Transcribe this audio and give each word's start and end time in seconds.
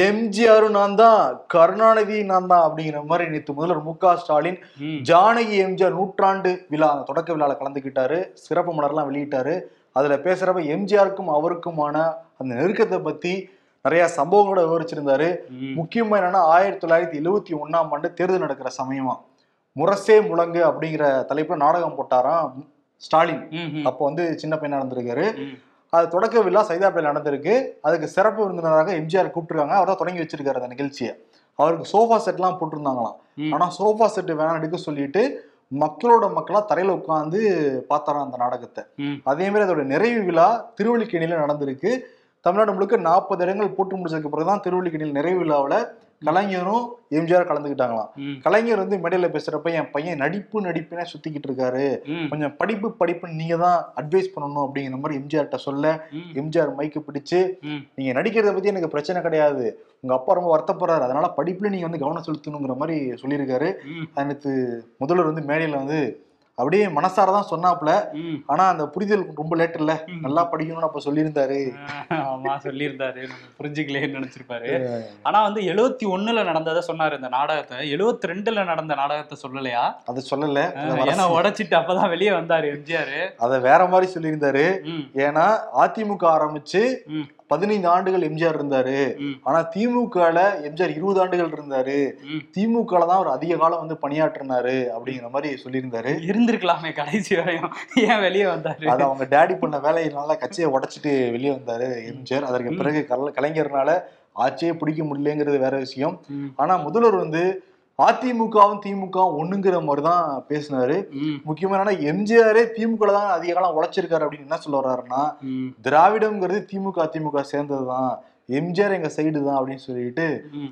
எம்ஜிஆரும் 0.00 0.74
நான் 0.74 0.94
தான் 0.96 1.20
கருணாநிதி 1.52 2.18
நான் 2.26 2.46
தான் 2.46 2.64
அப்படிங்கிற 2.66 3.00
மாதிரி 3.04 3.24
நேற்று 3.32 3.52
முதல்வர் 3.52 3.82
மு 3.82 3.92
க 3.96 4.12
ஸ்டாலின். 4.20 4.56
ஜானகி 5.04 5.56
எம்ஜிஆர் 5.64 5.96
நூற்றாண்டு 5.96 6.50
விழா 6.72 6.88
தொடக்க 7.08 7.28
விழாவில் 7.34 7.58
கலந்துக்கிட்டாரு 7.58 8.18
சிறப்பு 8.44 8.72
மலர்லாம் 8.76 9.08
வெளியிட்டாரு 9.10 9.54
அதுல 9.96 10.16
பேசுறப்ப 10.24 10.62
எம்ஜிஆருக்கும் 10.74 11.30
அவருக்குமான 11.36 11.96
அந்த 12.36 12.50
நெருக்கத்தை 12.54 12.98
பத்தி 13.02 13.34
நிறைய 13.84 14.04
சம்பவங்களோட 14.16 14.62
விவரிச்சிருந்தாரு 14.64 15.28
ம். 15.56 15.74
முக்கியமா 15.78 16.16
என்னன்னா 16.20 16.42
ஆயிரத்தி 16.54 16.82
தொள்ளாயிரத்தி 16.82 17.18
எழுவத்தி 17.20 17.52
ஒண்ணாம் 17.60 17.92
ஆண்டு 17.94 18.08
தேர்தல் 18.18 18.44
நடக்கிற 18.44 18.70
சமயமா 18.78 19.14
முரசே 19.76 20.16
முழங்கு 20.26 20.60
அப்படிங்கிற 20.68 21.04
தலைப்புல 21.30 21.58
நாடகம் 21.62 21.96
போட்டாராம் 21.96 22.50
ஸ்டாலின். 23.02 23.42
அப்போ 23.88 24.02
வந்து 24.06 24.24
சின்ன 24.40 24.54
பையனா 24.56 24.80
இருந்திருக்காரு 24.80 25.26
ம். 25.40 25.56
அது 25.96 26.08
தொடக்க 26.08 26.40
விழா 26.40 26.62
சைதாப்பேல 26.68 27.10
நடந்திருக்கு. 27.10 27.54
அதுக்கு 27.82 28.08
சிறப்பு 28.08 28.40
விருந்தினராக 28.42 28.92
எம்ஜிஆர் 28.92 29.34
கூப்பிட்டுருக்காங்க. 29.34 29.76
அவர் 29.78 29.86
தான் 29.86 30.02
தொடங்கி 30.02 30.22
வச்சிருக்காரு 30.22 30.60
அந்த 30.60 30.66
நிகழ்ச்சியை. 30.66 31.12
அவருக்கு 31.58 31.86
சோஃபா 31.92 32.16
செட்லாம் 32.26 32.58
போட்டிருந்தாங்களாம். 32.60 33.16
ம். 33.34 33.52
ஆனா 33.52 33.66
சோஃபா 33.78 34.06
செட் 34.06 34.32
வேணாம் 34.32 34.58
எடுக்க 34.58 34.76
சொல்லிட்டு 34.76 35.22
மக்களோட 35.74 36.24
மக்களா 36.34 36.60
தரையில 36.72 36.96
உட்காந்து 36.98 37.38
பார்த்தாராம் 37.88 38.26
அந்த 38.26 38.36
நாடகத்தை. 38.36 38.82
அதே 39.24 39.46
மாதிரி 39.50 39.64
அதோட 39.66 39.84
நிறைவு 39.84 40.20
விழா 40.22 40.48
திருவள்ளிக்கேணியில 40.78 41.38
நடந்திருக்கு. 41.44 41.92
தமிழ்நாடு 42.44 42.72
முழுக்க 42.72 42.96
நாற்பது 42.96 43.42
இடங்கள் 43.44 43.76
போட்டு 43.76 43.94
முடிச்சதுக்கு 43.96 44.32
பிறகுதான் 44.34 44.62
திருவள்ளிக்கேணியில் 44.64 45.16
நிறைவு 45.18 45.38
விழாவில் 45.38 45.78
கலைஞரும் 46.22 46.84
எம்ஜிஆர் 47.18 47.48
கலந்துக்கிட்டாங்களாம். 47.48 48.10
கலைஞர் 48.44 48.82
வந்து 48.82 48.96
மேடையில 49.02 49.28
பேசுறப்ப 49.34 49.72
என் 49.78 49.90
பையன் 49.94 50.20
நடிப்பு 50.24 50.62
நடிப்புனே 50.66 51.04
சுத்திக்கிட்டு 51.12 51.48
இருக்காரு. 51.48 51.86
கொஞ்சம் 52.30 52.54
படிப்பு 52.60 52.88
படிப்புன்னு 53.00 53.40
நீங்க 53.40 53.56
தான் 53.64 53.78
அட்வைஸ் 54.02 54.32
பண்ணணும் 54.34 54.64
அப்படிங்கிற 54.66 55.00
மாதிரி 55.02 55.18
எம்ஜிஆர்கிட்ட 55.20 55.60
சொல்ல. 55.66 55.84
எம்ஜிஆர் 56.42 56.76
மைக்கு 56.78 57.02
பிடிச்சு. 57.08 57.40
நீங்க 57.98 58.12
நடிக்கிறத 58.20 58.54
பத்தி 58.54 58.72
எனக்கு 58.74 58.94
பிரச்சனை 58.94 59.20
கிடையாது 59.26 59.66
உங்க 60.02 60.14
அப்பா 60.18 60.36
ரொம்ப 60.38 60.50
வருத்தப்படுறாரு 60.54 61.06
அதனால 61.06 61.26
படிப்புல 61.38 61.72
நீங்க 61.72 61.88
வந்து 61.88 62.02
கவனம் 62.02 62.26
செலுத்தணுங்கிற 62.28 62.76
மாதிரி 62.82 62.98
சொல்லியிருக்காரு 63.22 63.68
நேத்து 64.28 64.52
முதல்வர் 65.02 65.30
வந்து 65.30 65.48
மேடையில 65.50 65.82
வந்து 65.82 66.00
அப்படியே 66.58 66.86
மனசார 66.86 67.24
தான் 67.26 67.50
சொன்னாப்ல 67.50 68.12
ம். 68.12 68.42
ஆனா 68.46 68.68
அந்த 68.68 68.86
புரிதல் 68.86 69.32
ரொம்ப 69.34 69.56
லேட் 69.56 69.76
இல்ல. 69.78 70.04
நல்லா 70.20 70.50
படிக்கணும்னு 70.52 70.88
அப்ப 70.88 71.00
சொல்லியிருந்தாரு. 71.04 71.58
ஆமா 72.10 72.52
சொல்லியிருந்தாரு. 72.62 73.22
புரிஞ்சுக்கலேன்னு 73.58 74.16
நினைச்சிருப்பாரு. 74.18 74.70
ஆனா 75.22 75.42
வந்து 75.42 75.60
எழுவத்தி 75.60 76.06
ஒண்ணுல 76.06 76.44
நடந்ததை 76.44 76.82
சொன்னாரு 76.86 77.14
இந்த 77.14 77.28
நாடகத்தை. 77.28 77.92
எழுவத்தி 77.94 78.30
ரெண்டுல 78.32 78.64
நடந்த 78.64 78.94
நாடகத்தை 78.94 79.38
சொல்லலையா? 79.42 79.84
அதை 80.04 80.24
சொல்லல. 80.30 80.62
ஏன்னா 81.06 81.26
உடைச்சிட்டு 81.38 81.76
அப்பதான் 81.80 82.08
வெளியே 82.08 82.30
வந்தாரு 82.30 82.72
எம்ஜிஆர். 82.74 83.16
அதை 83.38 83.60
வேற 83.60 83.86
மாதிரி 83.86 84.12
சொல்லியிருந்தாரு. 84.12 84.66
ஏன்னா 85.14 85.46
அதிமுக 85.74 86.24
ஆரம்பிச்சு. 86.36 86.82
பதினைந்து 87.50 87.88
ஆண்டுகள் 87.88 88.26
எம்ஜிஆர் 88.28 88.56
இருந்தாரு. 88.56 88.94
ஆனா 89.42 89.58
திமுகல 89.72 90.38
எம்ஜிஆர் 90.64 90.94
இருபது 90.94 91.20
ஆண்டுகள் 91.20 91.52
இருந்தாரு 91.52 91.98
ம். 92.26 92.40
திமுகல 92.54 93.06
தான் 93.06 93.18
அவர் 93.18 93.30
அதிக 93.34 93.56
காலம் 93.56 93.82
வந்து 93.82 93.96
பணியாற்றினாரு 94.02 94.74
அப்படிங்கிற 94.94 95.30
மாதிரி 95.30 95.50
சொல்லியிருந்தாரு 95.62 96.12
இருந்திருக்கலாமே 96.26 96.90
கடைசி 96.94 97.34
வரையும் 97.36 97.70
ஏன் 98.04 98.20
வெளியே 98.20 98.46
வந்தாரு 98.46 98.90
அது 98.92 99.04
அவங்க 99.04 99.26
டேடி 99.30 99.56
பண்ண 99.58 99.78
வேலையினால 99.78 100.38
கட்சியை 100.38 100.68
உடைச்சிட்டு 100.72 101.12
வெளியே 101.30 101.52
வந்தாரு 101.52 101.88
எம்ஜிஆர் 102.10 102.48
அதற்கு. 102.48 102.72
பிறகு 102.76 103.02
கல- 103.08 103.34
கலைஞர்னால 103.36 103.90
ஆட்சியே 104.36 104.72
பிடிக்க 104.74 105.02
முடியலங்கிறது 105.04 105.58
வேற 105.60 105.76
விஷயம். 105.78 106.16
ஆனா 106.56 106.76
முதல்வர் 106.82 107.22
வந்து 107.22 107.42
அதிமுகவும் 107.98 108.80
திமுகவும் 108.84 109.36
ஒண்ணுங்கிற 109.40 109.76
மாதிரி 109.84 110.02
தான் 110.06 110.24
பேசினாரு. 110.50 110.96
முக்கியமா 111.48 111.74
என்னன்னா 111.76 111.94
எம்ஜிஆரே 112.10 112.62
திமுக 112.76 113.06
தான் 113.18 113.30
அதிக 113.36 113.52
காலம் 113.56 113.76
உழைச்சிருக்காரு 113.78 114.24
அப்படின்னு 114.24 114.46
என்ன 114.48 114.58
சொல்ல 114.64 114.80
வர்றாருன்னா. 114.80 115.22
திராவிடம்ங்கிறது 115.86 116.60
திமுக 116.72 117.00
அதிமுக 117.06 117.44
சேர்ந்ததுதான் 117.52 118.10
எம்ஜிஆர் 118.58 118.94
எங்க 118.96 119.08
சைடு 119.14 119.38
தான் 119.46 119.56
அப்படின்னு 119.58 119.84
சொல்லிட்டு. 119.86 120.26